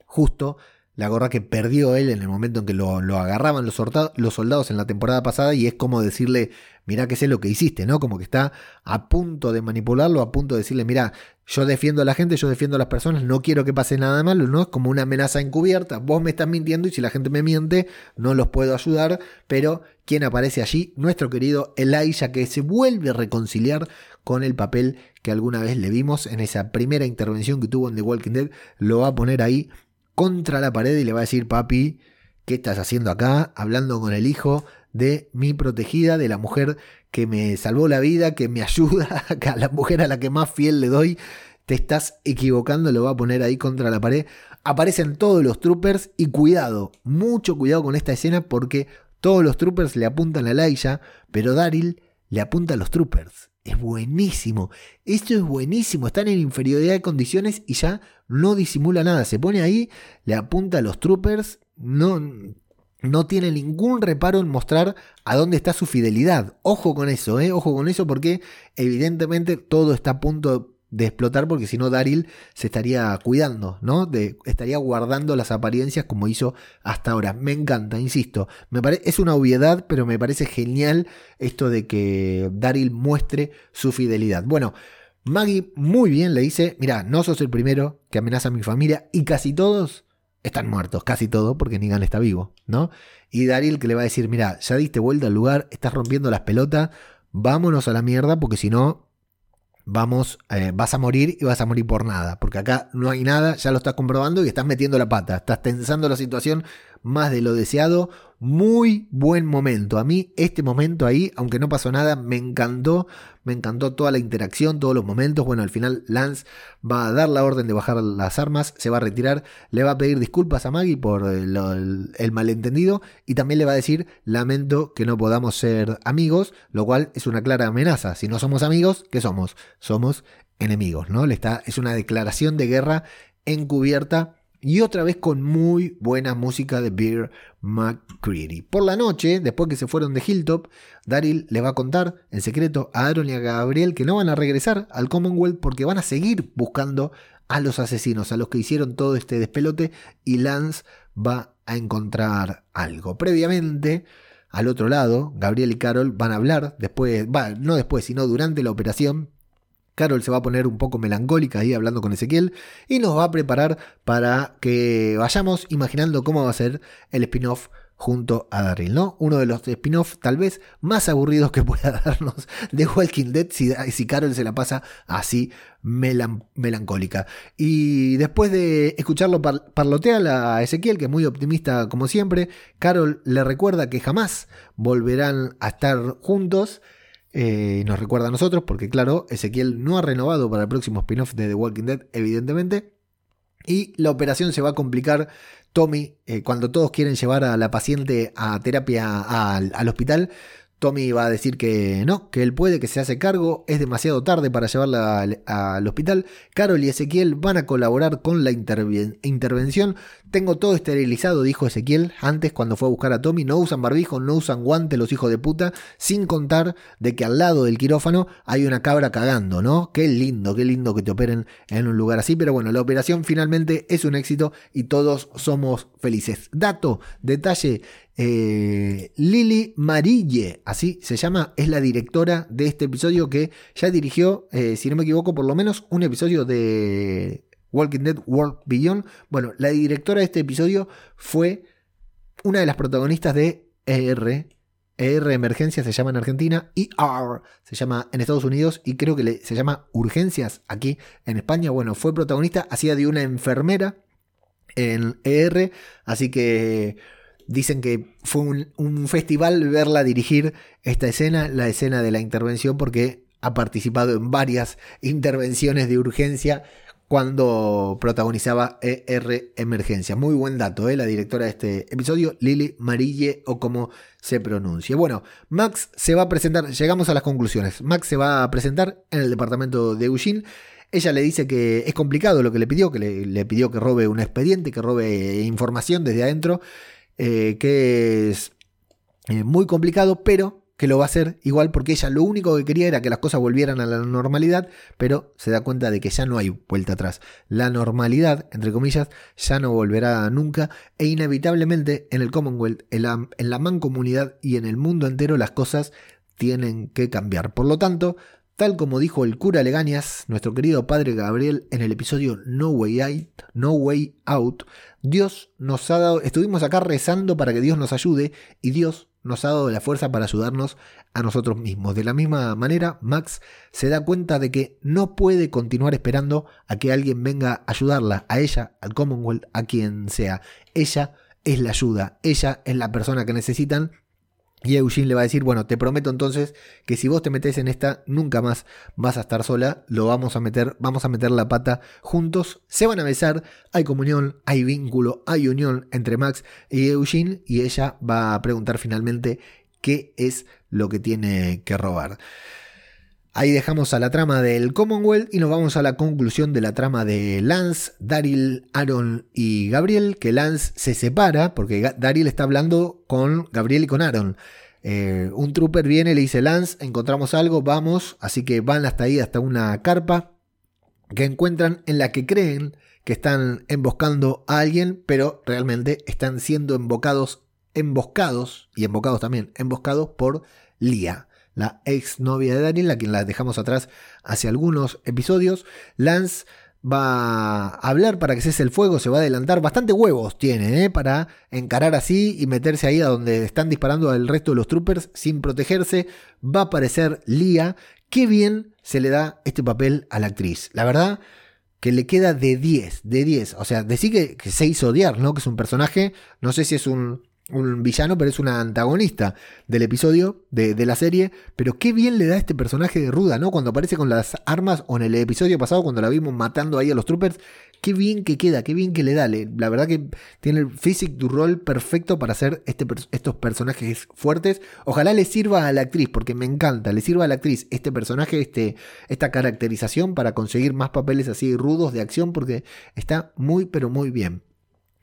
[0.06, 0.56] justo
[0.94, 3.80] la gorra que perdió él en el momento en que lo, agarraban los,
[4.16, 6.50] los, soldados en la temporada pasada y es como decirle,
[6.84, 7.98] mira que sé lo que hiciste, ¿no?
[7.98, 8.52] Como que está
[8.84, 11.14] a punto de manipularlo, a punto de decirle, mira,
[11.46, 14.22] yo defiendo a la gente, yo defiendo a las personas, no quiero que pase nada
[14.22, 14.62] malo, ¿no?
[14.62, 17.88] Es como una amenaza encubierta, vos me estás mintiendo y si la gente me miente,
[18.16, 20.92] no los puedo ayudar, pero ¿quién aparece allí?
[20.96, 23.88] Nuestro querido Elijah que se vuelve a reconciliar
[24.24, 27.96] con el papel que alguna vez le vimos en esa primera intervención que tuvo en
[27.96, 29.70] The Walking Dead, lo va a poner ahí
[30.14, 31.98] contra la pared y le va a decir, papi,
[32.44, 33.52] ¿qué estás haciendo acá?
[33.56, 36.76] Hablando con el hijo de mi protegida, de la mujer
[37.10, 40.50] que me salvó la vida, que me ayuda, a la mujer a la que más
[40.50, 41.18] fiel le doy.
[41.66, 44.26] Te estás equivocando, lo va a poner ahí contra la pared.
[44.64, 48.88] Aparecen todos los troopers y cuidado, mucho cuidado con esta escena porque
[49.20, 51.00] todos los troopers le apuntan a Laia,
[51.30, 53.51] pero Daryl le apunta a los troopers.
[53.64, 54.70] Es buenísimo.
[55.04, 56.08] Esto es buenísimo.
[56.08, 59.24] Están en inferioridad de condiciones y ya no disimula nada.
[59.24, 59.88] Se pone ahí,
[60.24, 61.60] le apunta a los troopers.
[61.76, 62.20] No,
[63.02, 66.56] no tiene ningún reparo en mostrar a dónde está su fidelidad.
[66.62, 67.52] Ojo con eso, ¿eh?
[67.52, 68.40] Ojo con eso porque
[68.74, 74.06] evidentemente todo está a punto de explotar porque si no Daryl se estaría cuidando, ¿no?
[74.06, 77.32] De, estaría guardando las apariencias como hizo hasta ahora.
[77.32, 78.46] Me encanta, insisto.
[78.70, 84.44] Me es una obviedad, pero me parece genial esto de que Daryl muestre su fidelidad.
[84.44, 84.74] Bueno,
[85.24, 89.08] Maggie muy bien le dice, mira, no sos el primero que amenaza a mi familia
[89.12, 90.04] y casi todos
[90.42, 92.90] están muertos, casi todos, porque Negan está vivo, ¿no?
[93.30, 96.30] Y Daryl que le va a decir, mira, ya diste vuelta al lugar, estás rompiendo
[96.30, 96.90] las pelotas,
[97.30, 99.11] vámonos a la mierda porque si no
[99.84, 103.24] vamos, eh, vas a morir y vas a morir por nada, porque acá no hay
[103.24, 106.64] nada, ya lo estás comprobando y estás metiendo la pata, estás tensando la situación
[107.02, 108.10] más de lo deseado.
[108.44, 110.00] Muy buen momento.
[110.00, 113.06] A mí este momento ahí, aunque no pasó nada, me encantó.
[113.44, 115.46] Me encantó toda la interacción, todos los momentos.
[115.46, 116.44] Bueno, al final Lance
[116.84, 119.92] va a dar la orden de bajar las armas, se va a retirar, le va
[119.92, 121.56] a pedir disculpas a Maggie por el,
[122.18, 126.84] el malentendido y también le va a decir, lamento que no podamos ser amigos, lo
[126.84, 128.16] cual es una clara amenaza.
[128.16, 129.54] Si no somos amigos, ¿qué somos?
[129.78, 130.24] Somos
[130.58, 131.24] enemigos, ¿no?
[131.26, 133.04] Está, es una declaración de guerra
[133.44, 138.62] encubierta y otra vez con muy buena música de Beer McCreary.
[138.62, 140.68] Por la noche, después que se fueron de Hilltop,
[141.04, 144.28] Daryl le va a contar en secreto a Aaron y a Gabriel que no van
[144.28, 147.10] a regresar al Commonwealth porque van a seguir buscando
[147.48, 149.90] a los asesinos, a los que hicieron todo este despelote
[150.24, 150.84] y Lance
[151.14, 153.18] va a encontrar algo.
[153.18, 154.04] Previamente,
[154.48, 157.26] al otro lado, Gabriel y Carol van a hablar, después,
[157.58, 159.28] no después, sino durante la operación,
[159.94, 162.52] Carol se va a poner un poco melancólica ahí hablando con Ezequiel
[162.88, 166.80] y nos va a preparar para que vayamos imaginando cómo va a ser
[167.10, 167.68] el spin-off
[168.02, 169.16] junto a Daryl, ¿no?
[169.20, 173.72] Uno de los spin-off tal vez más aburridos que pueda darnos de Walking Dead si,
[173.92, 177.28] si Carol se la pasa así melancólica.
[177.56, 182.48] Y después de escucharlo parlotear a Ezequiel, que es muy optimista como siempre,
[182.80, 186.82] Carol le recuerda que jamás volverán a estar juntos
[187.32, 191.34] eh, nos recuerda a nosotros, porque claro, Ezequiel no ha renovado para el próximo spin-off
[191.34, 192.92] de The Walking Dead, evidentemente.
[193.66, 195.28] Y la operación se va a complicar.
[195.72, 200.30] Tommy, eh, cuando todos quieren llevar a la paciente a terapia al hospital,
[200.82, 204.24] Tommy va a decir que no, que él puede, que se hace cargo, es demasiado
[204.24, 206.26] tarde para llevarla al, hospital.
[206.54, 209.94] Carol y Ezequiel van a colaborar con la intervención.
[210.32, 213.44] Tengo todo esterilizado, dijo Ezequiel antes cuando fue a buscar a Tommy.
[213.44, 217.38] No usan barbijo, no usan guante los hijos de puta, sin contar de que al
[217.38, 219.92] lado del quirófano hay una cabra cagando, ¿no?
[219.94, 222.34] Qué lindo, qué lindo que te operen en un lugar así.
[222.34, 226.48] Pero bueno, la operación finalmente es un éxito y todos somos felices.
[226.50, 227.82] Dato, detalle,
[228.16, 234.48] eh, Lili Marille, así se llama, es la directora de este episodio que ya dirigió,
[234.52, 239.06] eh, si no me equivoco, por lo menos un episodio de Walking Dead World Beyond.
[239.30, 241.64] Bueno, la directora de este episodio fue
[242.44, 244.48] una de las protagonistas de ER.
[244.98, 249.40] ER Emergencia se llama en Argentina, ER se llama en Estados Unidos y creo que
[249.42, 251.70] se llama Urgencias aquí en España.
[251.70, 253.96] Bueno, fue protagonista, hacía de una enfermera
[254.76, 255.72] en ER,
[256.04, 256.96] así que
[257.46, 263.24] Dicen que fue un, festival verla dirigir esta escena, la escena de la intervención, porque
[263.40, 266.62] ha participado en varias intervenciones de urgencia
[267.12, 270.16] cuando protagonizaba ER Emergencia.
[270.16, 270.96] Muy buen dato, ¿eh?
[270.96, 273.90] la directora de este episodio, Lili Marille, o como
[274.22, 274.96] se pronuncia.
[274.96, 277.82] Bueno, Max se va a presentar, llegamos a las conclusiones.
[277.82, 280.44] Max se va a presentar en el departamento de Eugene.
[280.90, 284.08] Ella le dice que es complicado lo que le pidió, que le pidió que robe
[284.08, 286.62] un expediente, que robe información desde adentro.
[287.18, 288.52] Eh, que es
[289.28, 292.64] eh, muy complicado, pero que lo va a hacer igual porque ella lo único que
[292.64, 296.10] quería era que las cosas volvieran a la normalidad, pero se da cuenta de que
[296.10, 297.20] ya no hay vuelta atrás.
[297.48, 303.28] La normalidad, entre comillas, ya no volverá nunca e inevitablemente en el Commonwealth, en la,
[303.38, 305.92] en la mancomunidad y en el mundo entero las cosas
[306.36, 307.54] tienen que cambiar.
[307.54, 308.16] Por lo tanto,
[308.56, 313.00] tal como dijo el cura Legañas, nuestro querido padre Gabriel en el episodio No Way
[313.00, 314.64] Out, No Way Out,
[315.02, 319.44] Dios nos ha dado, estuvimos acá rezando para que Dios nos ayude y Dios nos
[319.44, 320.76] ha dado la fuerza para ayudarnos
[321.14, 321.94] a nosotros mismos.
[321.94, 323.40] De la misma manera, Max
[323.70, 328.26] se da cuenta de que no puede continuar esperando a que alguien venga a ayudarla,
[328.28, 330.42] a ella, al Commonwealth, a quien sea.
[330.74, 333.92] Ella es la ayuda, ella es la persona que necesitan.
[334.64, 336.54] Y Eugene le va a decir, bueno, te prometo entonces
[336.86, 338.64] que si vos te metes en esta, nunca más
[338.96, 342.86] vas a estar sola, lo vamos a meter, vamos a meter la pata juntos, se
[342.86, 343.42] van a besar,
[343.72, 348.78] hay comunión, hay vínculo, hay unión entre Max y Eugene, y ella va a preguntar
[348.78, 349.40] finalmente
[349.80, 352.18] qué es lo que tiene que robar.
[353.34, 356.74] Ahí dejamos a la trama del Commonwealth y nos vamos a la conclusión de la
[356.74, 363.02] trama de Lance, Daryl, Aaron y Gabriel, que Lance se separa porque Daryl está hablando
[363.06, 364.36] con Gabriel y con Aaron.
[364.82, 369.18] Eh, un trooper viene, le dice Lance, encontramos algo, vamos, así que van hasta ahí,
[369.18, 370.32] hasta una carpa
[371.14, 376.74] que encuentran en la que creen que están emboscando a alguien, pero realmente están siendo
[376.74, 377.40] embocados,
[377.72, 380.42] emboscados y embocados también, emboscados por
[380.78, 383.88] Lia la ex novia de Daniel, a quien la dejamos atrás
[384.22, 385.64] hace algunos episodios.
[385.96, 386.46] Lance
[386.84, 389.60] va a hablar para que cese el fuego, se va a adelantar.
[389.60, 390.90] Bastante huevos tiene ¿eh?
[390.90, 395.10] para encarar así y meterse ahí a donde están disparando al resto de los troopers
[395.14, 396.06] sin protegerse.
[396.44, 397.76] Va a aparecer Lia.
[398.08, 400.70] Qué bien se le da este papel a la actriz.
[400.72, 401.20] La verdad
[401.80, 403.54] que le queda de 10, de 10.
[403.58, 405.34] O sea, decir que, que se hizo odiar, ¿no?
[405.34, 407.22] Que es un personaje, no sé si es un
[407.52, 409.34] un villano, pero es una antagonista
[409.68, 411.30] del episodio, de, la serie.
[411.56, 413.50] Pero qué bien le da este personaje de Ruda, ¿no?
[413.50, 416.90] Cuando aparece con las armas, o en el episodio pasado, cuando la vimos matando ahí
[416.90, 417.38] a los troopers.
[417.80, 419.26] Qué bien que queda, qué bien que le da.
[419.28, 420.08] la verdad que
[420.40, 424.60] tiene el physic du rol perfecto para hacer este, estos personajes fuertes.
[424.84, 427.90] Ojalá le sirva a la actriz, porque me encanta, le sirva a la actriz este
[427.90, 428.76] personaje, este,
[429.08, 432.62] esta caracterización para conseguir más papeles así rudos de acción, porque
[432.94, 434.42] está muy, pero muy bien.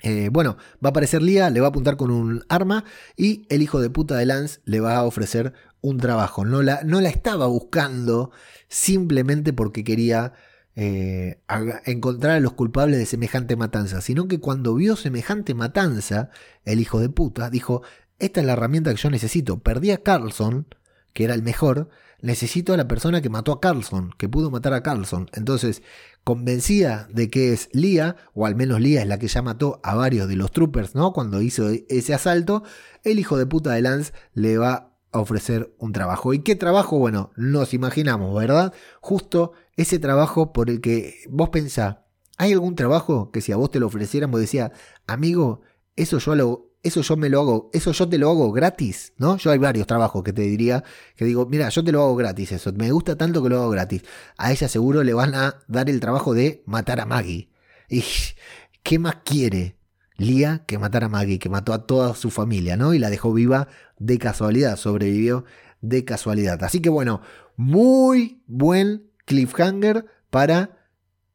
[0.02, 2.86] Eh, bueno, va a aparecer Lía, le va a apuntar con un arma
[3.18, 6.46] y el hijo de puta de Lance le va a ofrecer un trabajo.
[6.46, 8.32] No la, no la estaba buscando
[8.68, 10.34] simplemente porque quería
[10.76, 11.42] eh,
[11.86, 16.30] encontrar a los culpables de semejante matanza, sino que cuando vio semejante matanza,
[16.64, 17.82] el hijo de puta dijo,
[18.20, 19.60] esta es la herramienta que yo necesito.
[19.60, 20.68] Perdí a Carlson,
[21.14, 21.90] que era el mejor,
[22.22, 25.30] necesito a la persona que mató a Carlson, que pudo matar a Carlson.
[25.34, 25.82] Entonces,
[26.24, 29.96] convencida de que es Lía, o al menos Lía es la que ya mató a
[29.96, 31.14] varios de los troopers, ¿no?
[31.14, 32.64] Cuando hizo ese asalto,
[33.04, 36.34] el hijo de puta de Lance le va a ofrecer un trabajo.
[36.34, 37.00] ¿Y qué trabajo?
[37.00, 38.74] Bueno, nos imaginamos, ¿verdad?
[39.02, 41.98] Justo ese trabajo por el que vos pensás,
[42.38, 44.72] ¿hay algún trabajo que si a vos te lo ofrecieran, vos decías,
[45.08, 45.62] amigo,
[45.96, 49.38] eso yo lo, eso yo me lo hago, eso yo te lo hago gratis, ¿no?
[49.38, 50.84] Yo hay varios trabajos que te diría,
[51.16, 53.70] que digo, mira, yo te lo hago gratis eso, me gusta tanto que lo hago
[53.70, 54.04] gratis.
[54.38, 57.50] A ella seguro le van a dar el trabajo de matar a Maggie.
[57.90, 58.04] ¿Y
[58.84, 59.80] qué más quiere
[60.20, 62.94] Lía que matar a Maggie, que mató a toda su familia, ¿no?
[62.94, 63.70] Y la dejó viva
[64.00, 65.46] de casualidad, sobrevivió
[65.80, 66.62] de casualidad.
[66.62, 67.22] Así que bueno,
[67.56, 70.78] muy buen cliffhanger para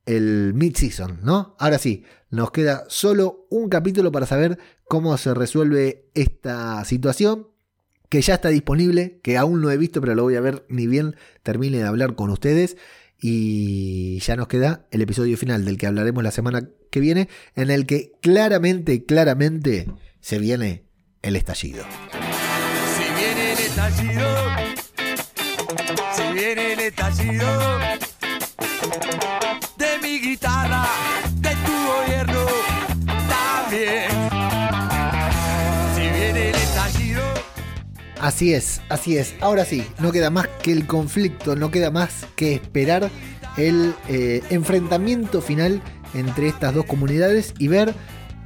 [0.05, 1.57] el mid-season, ¿no?
[1.59, 2.05] Ahora sí,
[2.35, 4.59] nos queda solo un capítulo para saber
[4.89, 7.49] cómo se resuelve esta situación,
[8.09, 10.87] que ya está disponible, que aún no he visto, pero lo voy a ver ni
[10.87, 12.77] bien termine de hablar con ustedes.
[13.21, 17.71] Y ya nos queda el episodio final del que hablaremos la semana que viene, en
[17.71, 19.87] el que claramente, claramente
[20.21, 20.85] se viene
[21.23, 21.85] el estallido.
[22.97, 24.27] Si viene el estallido,
[26.15, 27.47] si viene el estallido
[29.77, 30.87] de mi guitarra,
[31.37, 32.41] de tu gobierno,
[33.29, 34.11] también.
[35.95, 37.23] Si viene el estallido.
[38.21, 39.35] Así es, así es.
[39.41, 43.11] Ahora sí, no queda más que el conflicto, no queda más que esperar
[43.57, 45.83] el eh, enfrentamiento final
[46.15, 47.95] entre estas dos comunidades y ver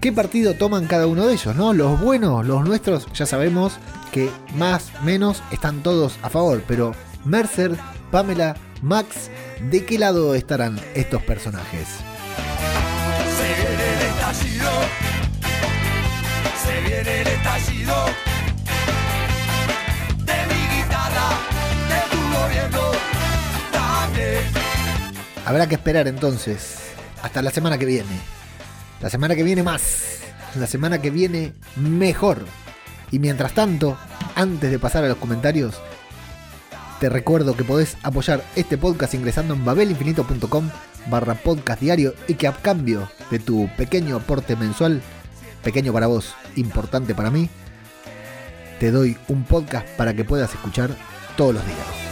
[0.01, 1.73] qué partido toman cada uno de ellos, ¿no?
[1.73, 3.79] Los buenos, los nuestros, ya sabemos
[4.13, 6.95] que más menos están todos a favor, pero
[7.25, 7.77] Mercer,
[8.11, 9.31] Pamela, Max,
[9.71, 11.89] ¿de qué lado estarán estos personajes?
[13.37, 14.71] Se viene el estallido.
[16.65, 17.95] Se viene el estallido.
[20.19, 21.29] De mi guitarra,
[21.89, 22.93] de tu gobierno.
[25.45, 26.79] Habrá que esperar entonces
[27.23, 28.21] hasta la semana que viene.
[29.01, 30.21] La semana que viene más.
[30.55, 32.45] La semana que viene mejor.
[33.11, 33.99] Y mientras tanto,
[34.37, 35.81] antes de pasar a los comentarios,
[37.01, 40.71] te recuerdo que podés apoyar este podcast ingresando en babelinfinito.com
[41.09, 45.01] barra podcast diario y que a cambio de tu pequeño aporte mensual,
[45.63, 47.49] pequeño para vos, importante para mí,
[48.81, 50.91] te doy un podcast para que puedas escuchar
[51.37, 52.08] todos los días.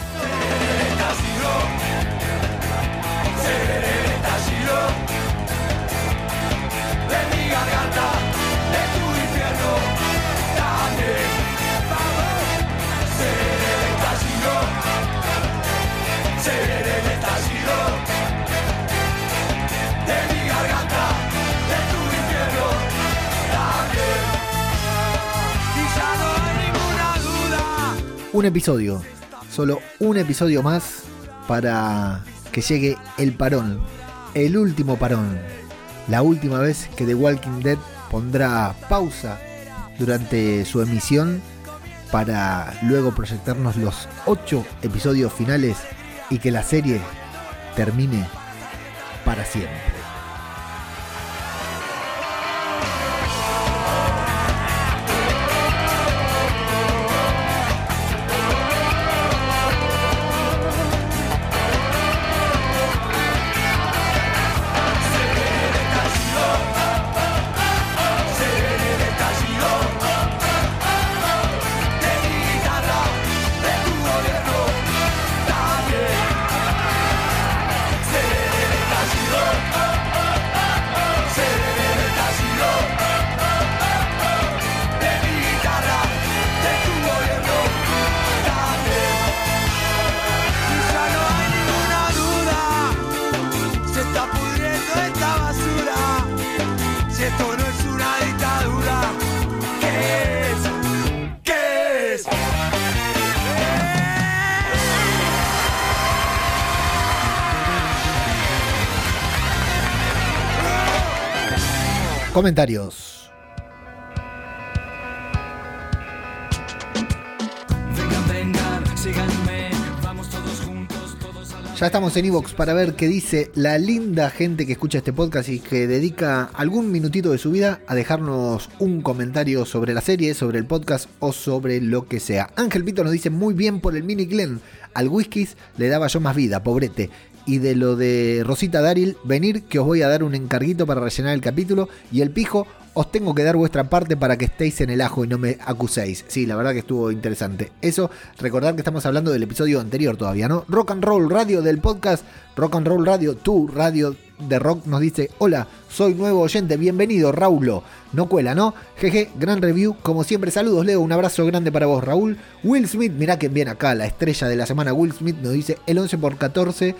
[28.37, 29.01] Un episodio,
[29.51, 31.05] solo un episodio más
[31.47, 33.81] para que llegue el parón,
[34.35, 35.39] el último parón,
[36.07, 37.79] la última vez que The Walking Dead
[38.11, 39.39] pondrá pausa
[39.97, 41.41] durante su emisión
[42.11, 45.77] para luego proyectarnos los 8 episodios finales
[46.29, 47.01] y que la serie
[47.75, 48.23] termine
[49.25, 49.96] para siempre.
[112.37, 113.31] Comentarios.
[121.79, 125.49] Ya estamos en Evox para ver qué dice la linda gente que escucha este podcast
[125.49, 130.35] y que dedica algún minutito de su vida a dejarnos un comentario sobre la serie,
[130.35, 132.51] sobre el podcast o sobre lo que sea.
[132.55, 134.59] Ángel Pito nos dice muy bien por el mini Glenn.
[134.93, 137.11] Al whisky le daba yo más vida, pobrete
[137.47, 141.01] y de lo de Rosita Daril, venir que os voy a dar un encarguito para
[141.01, 144.81] rellenar el capítulo y el pijo, os tengo que dar vuestra parte para que estéis
[144.81, 146.25] en el ajo y no me acuséis.
[146.27, 147.71] Sí, la verdad que estuvo interesante.
[147.81, 150.65] Eso, recordar que estamos hablando del episodio anterior todavía, ¿no?
[150.67, 152.25] Rock and Roll Radio del podcast
[152.57, 157.31] Rock and Roll Radio, tu radio de rock nos dice, hola, soy nuevo oyente, bienvenido
[157.31, 157.83] Raulo.
[158.13, 158.73] No cuela, ¿no?
[158.97, 159.95] Jeje, gran review.
[160.01, 161.01] Como siempre, saludos, Leo.
[161.01, 162.37] Un abrazo grande para vos, Raúl.
[162.63, 164.93] Will Smith, mirá que bien acá, la estrella de la semana.
[164.93, 166.95] Will Smith nos dice el 11 por 14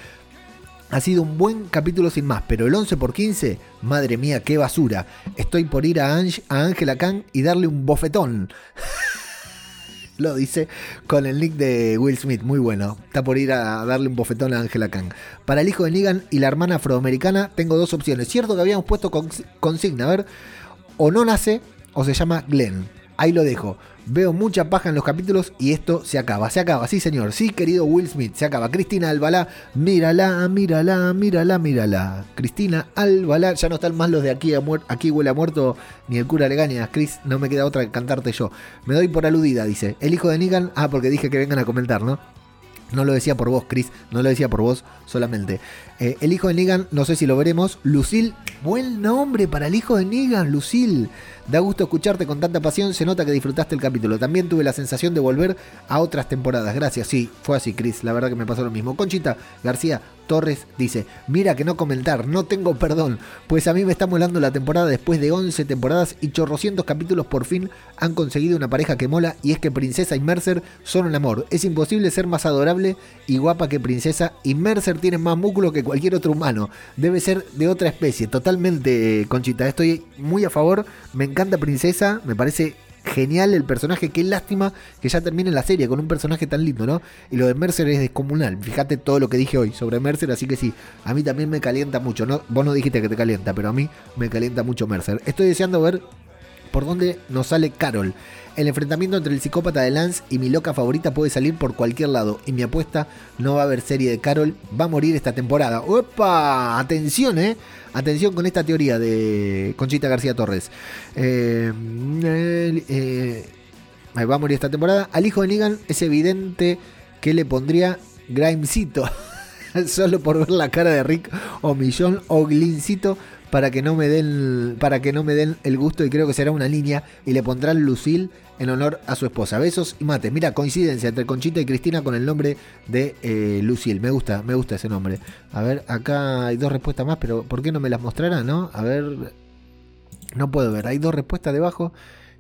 [0.90, 4.58] ha sido un buen capítulo sin más, pero el 11 por 15, madre mía, qué
[4.58, 5.06] basura.
[5.36, 8.50] Estoy por ir a, Angela Kang y darle un bofetón.
[10.18, 10.68] Lo dice
[11.06, 12.98] con el nick de Will Smith, muy bueno.
[13.06, 15.14] Está por ir a darle un bofetón a Angela Kang.
[15.46, 18.28] Para el hijo de Negan y la hermana afroamericana, tengo dos opciones.
[18.28, 19.12] Cierto que habíamos puesto
[19.60, 20.26] consigna, a ver,
[20.98, 21.62] o no nace
[21.94, 22.88] o se llama Glenn.
[23.18, 23.78] Ahí lo dejo.
[24.10, 27.50] Veo mucha paja en los capítulos y esto se acaba, se acaba, sí señor, sí
[27.50, 28.72] querido Will Smith, se acaba.
[28.72, 32.26] Cristina Albalá, mírala, mírala, mírala, mírala.
[32.34, 35.76] Cristina Albalá, ya no están más los de aquí, a aquí huele a muerto
[36.08, 36.88] ni el cura Legañas.
[36.90, 38.50] Chris, no me queda otra que cantarte yo.
[38.86, 39.98] Me doy por aludida, dice.
[40.00, 42.18] El hijo de Negan, ah, porque dije que vengan a comentar, ¿no?
[42.94, 45.60] No lo decía por vos, Chris, no lo decía por vos solamente.
[46.00, 47.80] Eh, el hijo de Negan, no sé si lo veremos.
[47.84, 48.34] Lucille,
[48.64, 51.10] buen nombre para el hijo de Negan, Lucille.
[51.48, 54.20] Da gusto escucharte con tanta pasión, se nota que disfrutaste el capítulo.
[54.20, 55.56] También tuve la sensación de volver
[55.88, 56.76] a otras temporadas.
[56.76, 58.04] Gracias, sí, fue así, Chris.
[58.04, 58.98] La verdad que me pasó lo mismo.
[58.98, 63.18] Conchita García Torres dice: Mira que no comentar, no tengo perdón,
[63.48, 67.26] pues a mí me está molando la temporada después de 11 temporadas y chorrocientos capítulos
[67.28, 71.06] por fin han conseguido una pareja que mola y es que Princesa y Mercer son
[71.06, 71.46] un amor.
[71.50, 75.84] Es imposible ser más adorable y guapa que Princesa y Mercer tiene más músculo que
[75.88, 76.70] cualquier otro humano.
[76.98, 79.68] Debe ser de otra especie, totalmente, Conchita.
[79.68, 82.76] Estoy muy a favor, me encanta Princesa, me parece
[83.06, 86.86] genial el personaje, qué lástima que ya termine la serie con un personaje tan lindo,
[86.86, 87.02] ¿no?
[87.32, 88.58] Y lo de Mercer es descomunal.
[88.62, 90.74] Fíjate todo lo que dije hoy sobre Mercer, así que sí,
[91.06, 92.42] a mí también me calienta mucho, ¿no?
[92.50, 95.22] Vos no dijiste que te calienta, pero a mí me calienta mucho Mercer.
[95.26, 96.02] Estoy deseando ver
[96.72, 98.14] por dónde nos sale Carol.
[98.58, 102.10] El enfrentamiento entre el psicópata de Lance y mi loca favorita puede salir por cualquier
[102.10, 102.40] lado.
[102.48, 105.82] Y mi apuesta, no va a haber serie de Carol, va a morir esta temporada.
[105.82, 106.80] ¡Opa!
[106.80, 107.56] Atención, ¿eh?
[107.94, 110.72] Atención con esta teoría de Conchita García Torres.
[111.16, 111.72] Eh,
[112.90, 113.46] eh,
[114.16, 115.08] va a morir esta temporada.
[115.14, 116.80] Al hijo de Negan es evidente
[117.22, 119.08] que le pondría Grimecito.
[119.88, 121.30] Solo por ver la cara de Rick
[121.62, 123.20] o Millón o Glincito
[123.52, 126.34] para que no me den para que no me den el gusto y creo que
[126.34, 128.30] será una línea y le pondrán Lucille
[128.60, 129.60] en honor a su esposa.
[129.60, 130.32] Besos y mate.
[130.32, 134.00] Mira, coincidencia entre Conchita y Cristina con el nombre de eh, Lucille.
[134.00, 135.20] Me gusta, me gusta ese nombre.
[135.52, 138.70] A ver, acá hay dos respuestas más, pero ¿por qué no me las mostrará, no?
[138.74, 139.34] A ver,
[140.36, 140.88] no puedo ver.
[140.88, 141.94] Hay dos respuestas debajo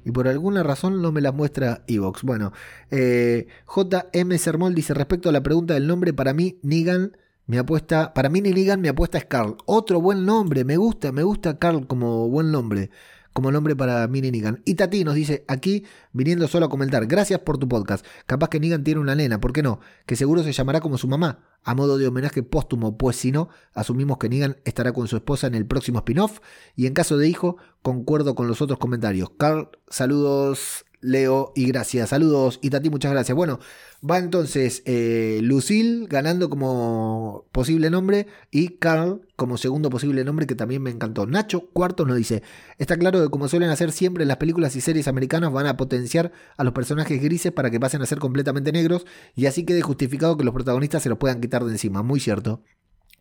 [0.06, 2.24] y por alguna razón no me las muestra Evox.
[2.24, 2.54] Bueno,
[2.92, 8.14] eh, JM Sermol dice respecto a la pregunta del nombre, para mí Nigan mi apuesta,
[8.14, 9.58] para mí Negan mi apuesta es Carl.
[9.66, 12.90] Otro buen nombre, me gusta, me gusta Carl como buen nombre
[13.38, 14.64] como nombre para Mini Negan.
[14.66, 18.04] Y Tati nos dice aquí, viniendo solo a comentar, gracias por tu podcast.
[18.26, 19.80] Capaz que Negan tiene una nena, ¿por qué no?
[20.08, 23.50] Que seguro se llamará como su mamá, a modo de homenaje póstumo, pues si no,
[23.76, 26.40] asumimos que Negan estará con su esposa en el próximo spin-off.
[26.76, 29.30] Y en caso de hijo, concuerdo con los otros comentarios.
[29.38, 32.10] Carl, saludos Leo y gracias.
[32.10, 33.36] Saludos y Tati, muchas gracias.
[33.36, 33.60] Bueno,
[34.08, 40.56] va entonces eh, Lucille ganando como posible nombre y Carl como segundo posible nombre que
[40.56, 41.28] también me encantó.
[41.28, 42.42] Nacho Cuarto nos dice,
[42.78, 46.32] está claro que como suelen hacer siempre las películas y series americanas van a potenciar
[46.58, 50.38] a los personajes grises para que pasen a ser completamente negros y así quede justificado
[50.38, 52.02] que los protagonistas se los puedan quitar de encima.
[52.04, 52.64] Muy cierto.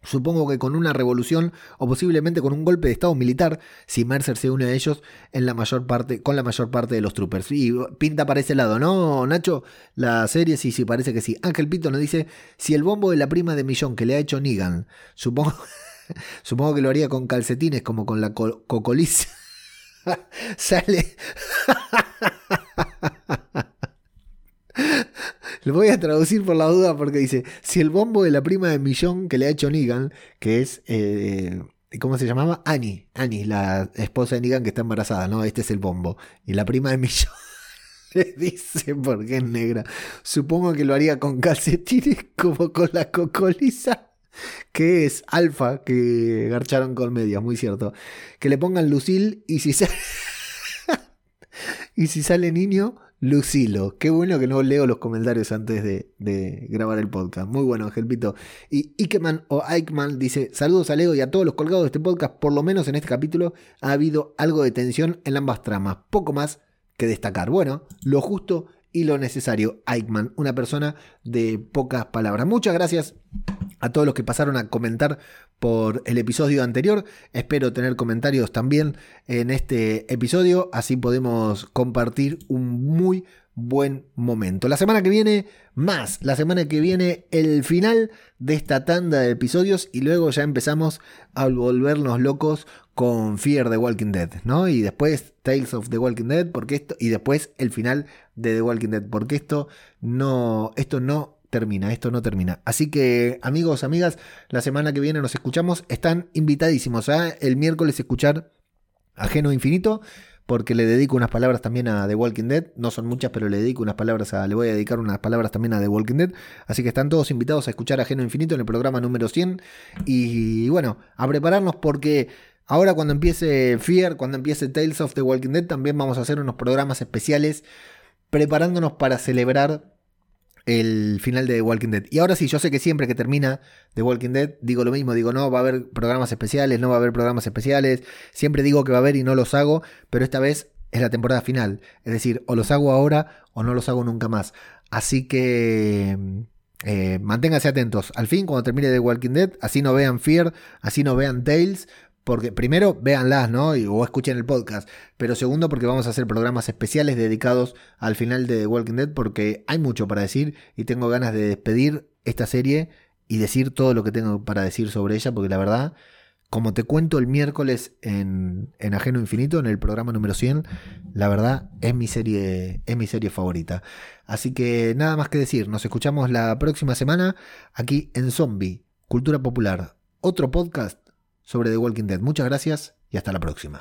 [0.06, 4.36] Supongo que con una revolución o posiblemente con un golpe de estado militar, si Mercer
[4.36, 5.02] se une a ellos
[5.32, 7.50] en la mayor parte, con la mayor parte de los troopers.
[7.50, 9.64] Y pinta para ese lado, ¿no, Nacho?
[9.96, 11.36] La serie sí, sí, parece que sí.
[11.42, 14.18] Ángel Pito nos dice, si el bombo de la prima de Millón que le ha
[14.18, 15.54] hecho Negan, supongo,
[16.42, 18.64] supongo que lo haría con calcetines como con la co.
[20.56, 21.16] Sale...
[25.66, 28.68] Lo voy a traducir por la duda porque dice, si el bombo de la prima
[28.68, 31.60] de Millón que le ha hecho Negan, que es, eh,
[31.98, 32.62] ¿cómo se llamaba?
[32.64, 35.42] Annie, Annie, la esposa de Negan que está embarazada, ¿no?
[35.42, 36.18] Este es el bombo.
[36.46, 37.32] Y la prima de Millón
[38.14, 39.82] le dice, porque es negra,
[40.22, 44.12] supongo que lo haría con calcetines como con la cocoliza
[44.70, 47.92] que es Alfa, que garcharon con medias, muy cierto.
[48.38, 49.94] Que le pongan Lucil y si sale,
[51.96, 53.96] y si sale niño, Lucilo.
[53.98, 57.48] Qué bueno que no leo los comentarios antes de, grabar el podcast.
[57.48, 58.34] Muy bueno, Angelpito.
[58.70, 62.00] Y Ikeman o Eichmann dice: Saludos a Leo y a todos los colgados de este
[62.00, 62.34] podcast.
[62.34, 65.98] Por lo menos en este capítulo ha habido algo de tensión en ambas tramas.
[66.10, 66.60] Poco más
[66.96, 67.50] que destacar.
[67.50, 69.82] Bueno, lo justo y lo necesario.
[69.86, 72.46] Eichmann, una persona de pocas palabras.
[72.46, 73.14] Muchas gracias
[73.78, 75.18] a todos los que pasaron a comentar
[75.58, 77.04] por el episodio anterior.
[77.34, 84.66] Espero tener comentarios también en este episodio, así podemos compartir un muy buen momento.
[84.66, 86.22] La semana que viene, más.
[86.22, 91.02] La semana que viene, el final de esta tanda de episodios y luego ya empezamos
[91.34, 92.66] a volvernos locos
[92.96, 94.68] con Fear the Walking Dead, ¿no?
[94.68, 98.62] Y después Tales of the Walking Dead, porque esto, y después el final de The
[98.62, 99.68] Walking Dead, porque esto
[100.00, 102.62] no, esto no termina, esto no termina.
[102.64, 104.16] Así que amigos, amigas,
[104.48, 105.84] la semana que viene nos escuchamos.
[105.90, 108.50] Están invitadísimos a el miércoles escuchar
[109.14, 110.00] Ajeno Infinito,
[110.46, 112.68] porque le dedico unas palabras también a The Walking Dead.
[112.76, 115.50] No son muchas, pero le dedico unas palabras a, le voy a dedicar unas palabras
[115.50, 116.32] también a The Walking Dead.
[116.66, 119.60] Así que están todos invitados a escuchar Ajeno Infinito en el programa número 100.
[120.06, 125.50] Y bueno, a prepararnos porque ahora cuando empiece Fear, cuando empiece Tales of the Walking
[125.50, 127.64] Dead, también vamos a hacer unos programas especiales
[128.30, 129.96] preparándonos para celebrar
[130.66, 132.04] el final de The Walking Dead.
[132.10, 133.60] Y ahora sí, yo sé que siempre que termina
[133.94, 136.96] The Walking Dead digo lo mismo, digo no, va a haber programas especiales, no va
[136.96, 138.02] a haber programas especiales,
[138.32, 141.10] siempre digo que va a haber y no los hago, pero esta vez es la
[141.10, 144.54] temporada final, es decir, o los hago ahora o no los hago nunca más.
[144.90, 146.18] Así que
[146.84, 148.12] eh, manténganse atentos.
[148.16, 151.88] Al fin, cuando termine The Walking Dead, así no vean Fear, así no vean Tales,
[152.26, 153.68] porque primero, véanlas, ¿no?
[153.68, 154.88] o escuchen el podcast.
[155.16, 159.14] Pero segundo, porque vamos a hacer programas especiales dedicados al final de The Walking Dead,
[159.14, 162.88] porque hay mucho para decir y tengo ganas de despedir esta serie
[163.28, 165.92] y decir todo lo que tengo para decir sobre ella, porque la verdad,
[166.50, 170.64] como te cuento el miércoles en, en Ajeno Infinito, en el programa número 100,
[171.14, 173.84] la verdad es mi serie, es mi serie favorita.
[174.24, 177.36] Así que nada más que decir, nos escuchamos la próxima semana
[177.72, 181.05] aquí en Zombie, Cultura Popular, otro podcast
[181.46, 182.20] sobre The Walking Dead.
[182.20, 183.80] Muchas gracias y hasta la próxima.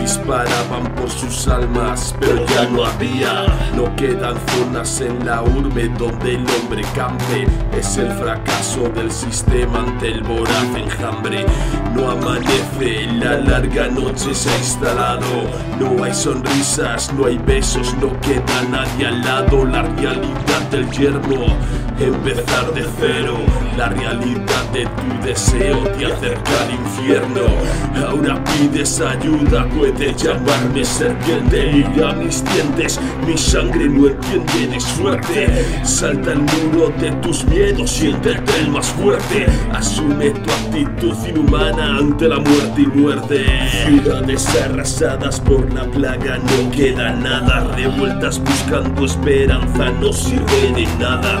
[0.00, 3.46] Disparaban por sus almas, pero ya no había.
[3.76, 7.46] No quedan zonas en la urbe donde el hombre campe.
[7.76, 11.44] Es el fracaso del sistema ante el voraz enjambre.
[11.94, 15.50] No amanece, la larga noche se ha instalado.
[15.78, 19.64] No hay sonrisas, no hay besos, no queda nadie al lado.
[19.66, 21.56] La realidad del yermo,
[22.00, 23.36] empezar de cero.
[23.76, 27.42] La realidad de tu deseo te acerca al infierno.
[28.06, 31.72] Ahora pides ayuda, puedes llamarme serpiente.
[31.72, 35.64] Mira mis dientes, mi sangre no entiende de suerte.
[35.84, 39.46] Salta el muro de tus miedos, siéntete el más fuerte.
[39.72, 43.46] Asume tu actitud inhumana ante la muerte y muerte.
[43.86, 47.72] Ciudades arrasadas por la plaga, no queda nada.
[47.76, 51.40] Revueltas buscando esperanza, no sirve de nada.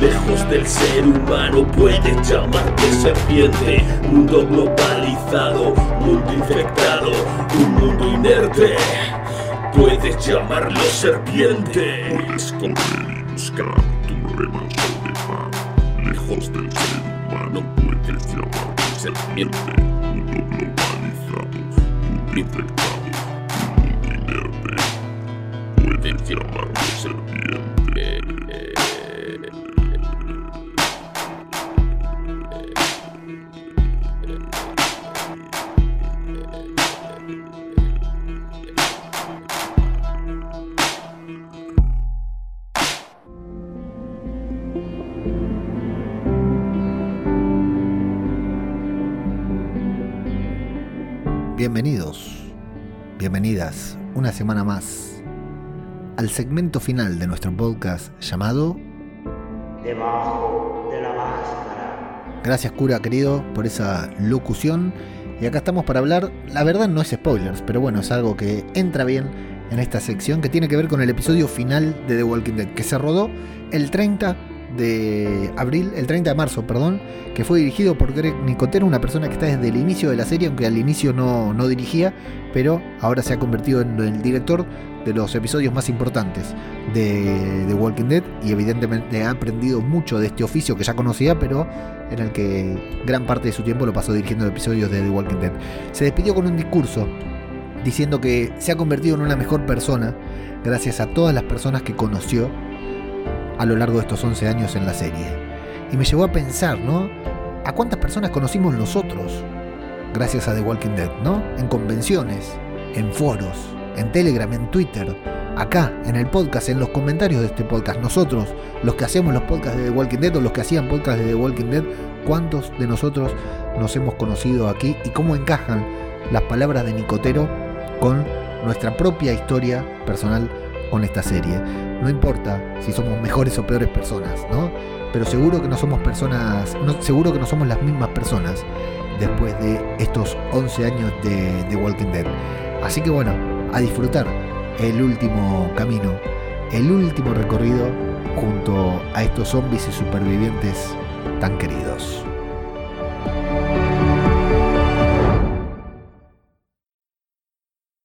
[0.00, 3.84] Lejos del ser humano puedes llamarte serpiente.
[4.10, 7.10] Mundo globalizado, mundo infectado,
[7.58, 8.76] un mundo inerte.
[9.74, 12.16] Puedes llamarlo serpiente.
[12.26, 13.74] Puedes correr y buscar
[14.08, 14.88] tu remanso.
[16.02, 19.82] Lejos del ser humano puedes llamarte serpiente.
[19.82, 21.44] Mundo globalizado,
[22.08, 23.02] mundo infectado,
[23.76, 24.76] un mundo inerte.
[25.76, 26.69] Puedes llamarlo
[53.30, 55.22] bienvenidas una semana más
[56.16, 58.76] al segmento final de nuestro podcast llamado
[59.84, 62.40] debajo de la máscara.
[62.42, 64.92] Gracias cura querido por esa locución
[65.40, 68.64] y acá estamos para hablar, la verdad no es spoilers, pero bueno, es algo que
[68.74, 69.30] entra bien
[69.70, 72.74] en esta sección que tiene que ver con el episodio final de The Walking Dead
[72.74, 73.30] que se rodó
[73.70, 74.36] el 30
[74.76, 77.00] de abril, el 30 de marzo, perdón,
[77.34, 80.24] que fue dirigido por Greg Nicotero, una persona que está desde el inicio de la
[80.24, 82.14] serie, aunque al inicio no, no dirigía,
[82.52, 84.66] pero ahora se ha convertido en el director
[85.04, 86.54] de los episodios más importantes
[86.92, 91.38] de The Walking Dead y evidentemente ha aprendido mucho de este oficio que ya conocía,
[91.38, 91.66] pero
[92.10, 95.40] en el que gran parte de su tiempo lo pasó dirigiendo episodios de The Walking
[95.40, 95.52] Dead.
[95.92, 97.08] Se despidió con un discurso
[97.84, 100.14] diciendo que se ha convertido en una mejor persona
[100.64, 102.50] gracias a todas las personas que conoció
[103.60, 105.26] a lo largo de estos 11 años en la serie.
[105.92, 107.10] Y me llevó a pensar, ¿no?
[107.66, 109.44] ¿A cuántas personas conocimos nosotros
[110.14, 111.42] gracias a The Walking Dead, ¿no?
[111.58, 112.56] En convenciones,
[112.94, 115.14] en foros, en Telegram, en Twitter,
[115.58, 118.00] acá, en el podcast, en los comentarios de este podcast.
[118.00, 118.48] Nosotros,
[118.82, 121.28] los que hacemos los podcasts de The Walking Dead o los que hacían podcasts de
[121.28, 121.84] The Walking Dead,
[122.26, 123.30] ¿cuántos de nosotros
[123.78, 125.84] nos hemos conocido aquí y cómo encajan
[126.32, 127.46] las palabras de Nicotero
[128.00, 128.24] con
[128.64, 130.48] nuestra propia historia personal
[130.90, 131.60] con esta serie?
[132.02, 134.70] No importa si somos mejores o peores personas, ¿no?
[135.12, 138.64] Pero seguro que no somos personas, seguro que no somos las mismas personas
[139.18, 142.26] después de estos 11 años de, de Walking Dead.
[142.82, 143.32] Así que bueno,
[143.72, 144.26] a disfrutar
[144.78, 146.12] el último camino,
[146.72, 147.86] el último recorrido
[148.36, 150.94] junto a estos zombies y supervivientes
[151.40, 152.24] tan queridos.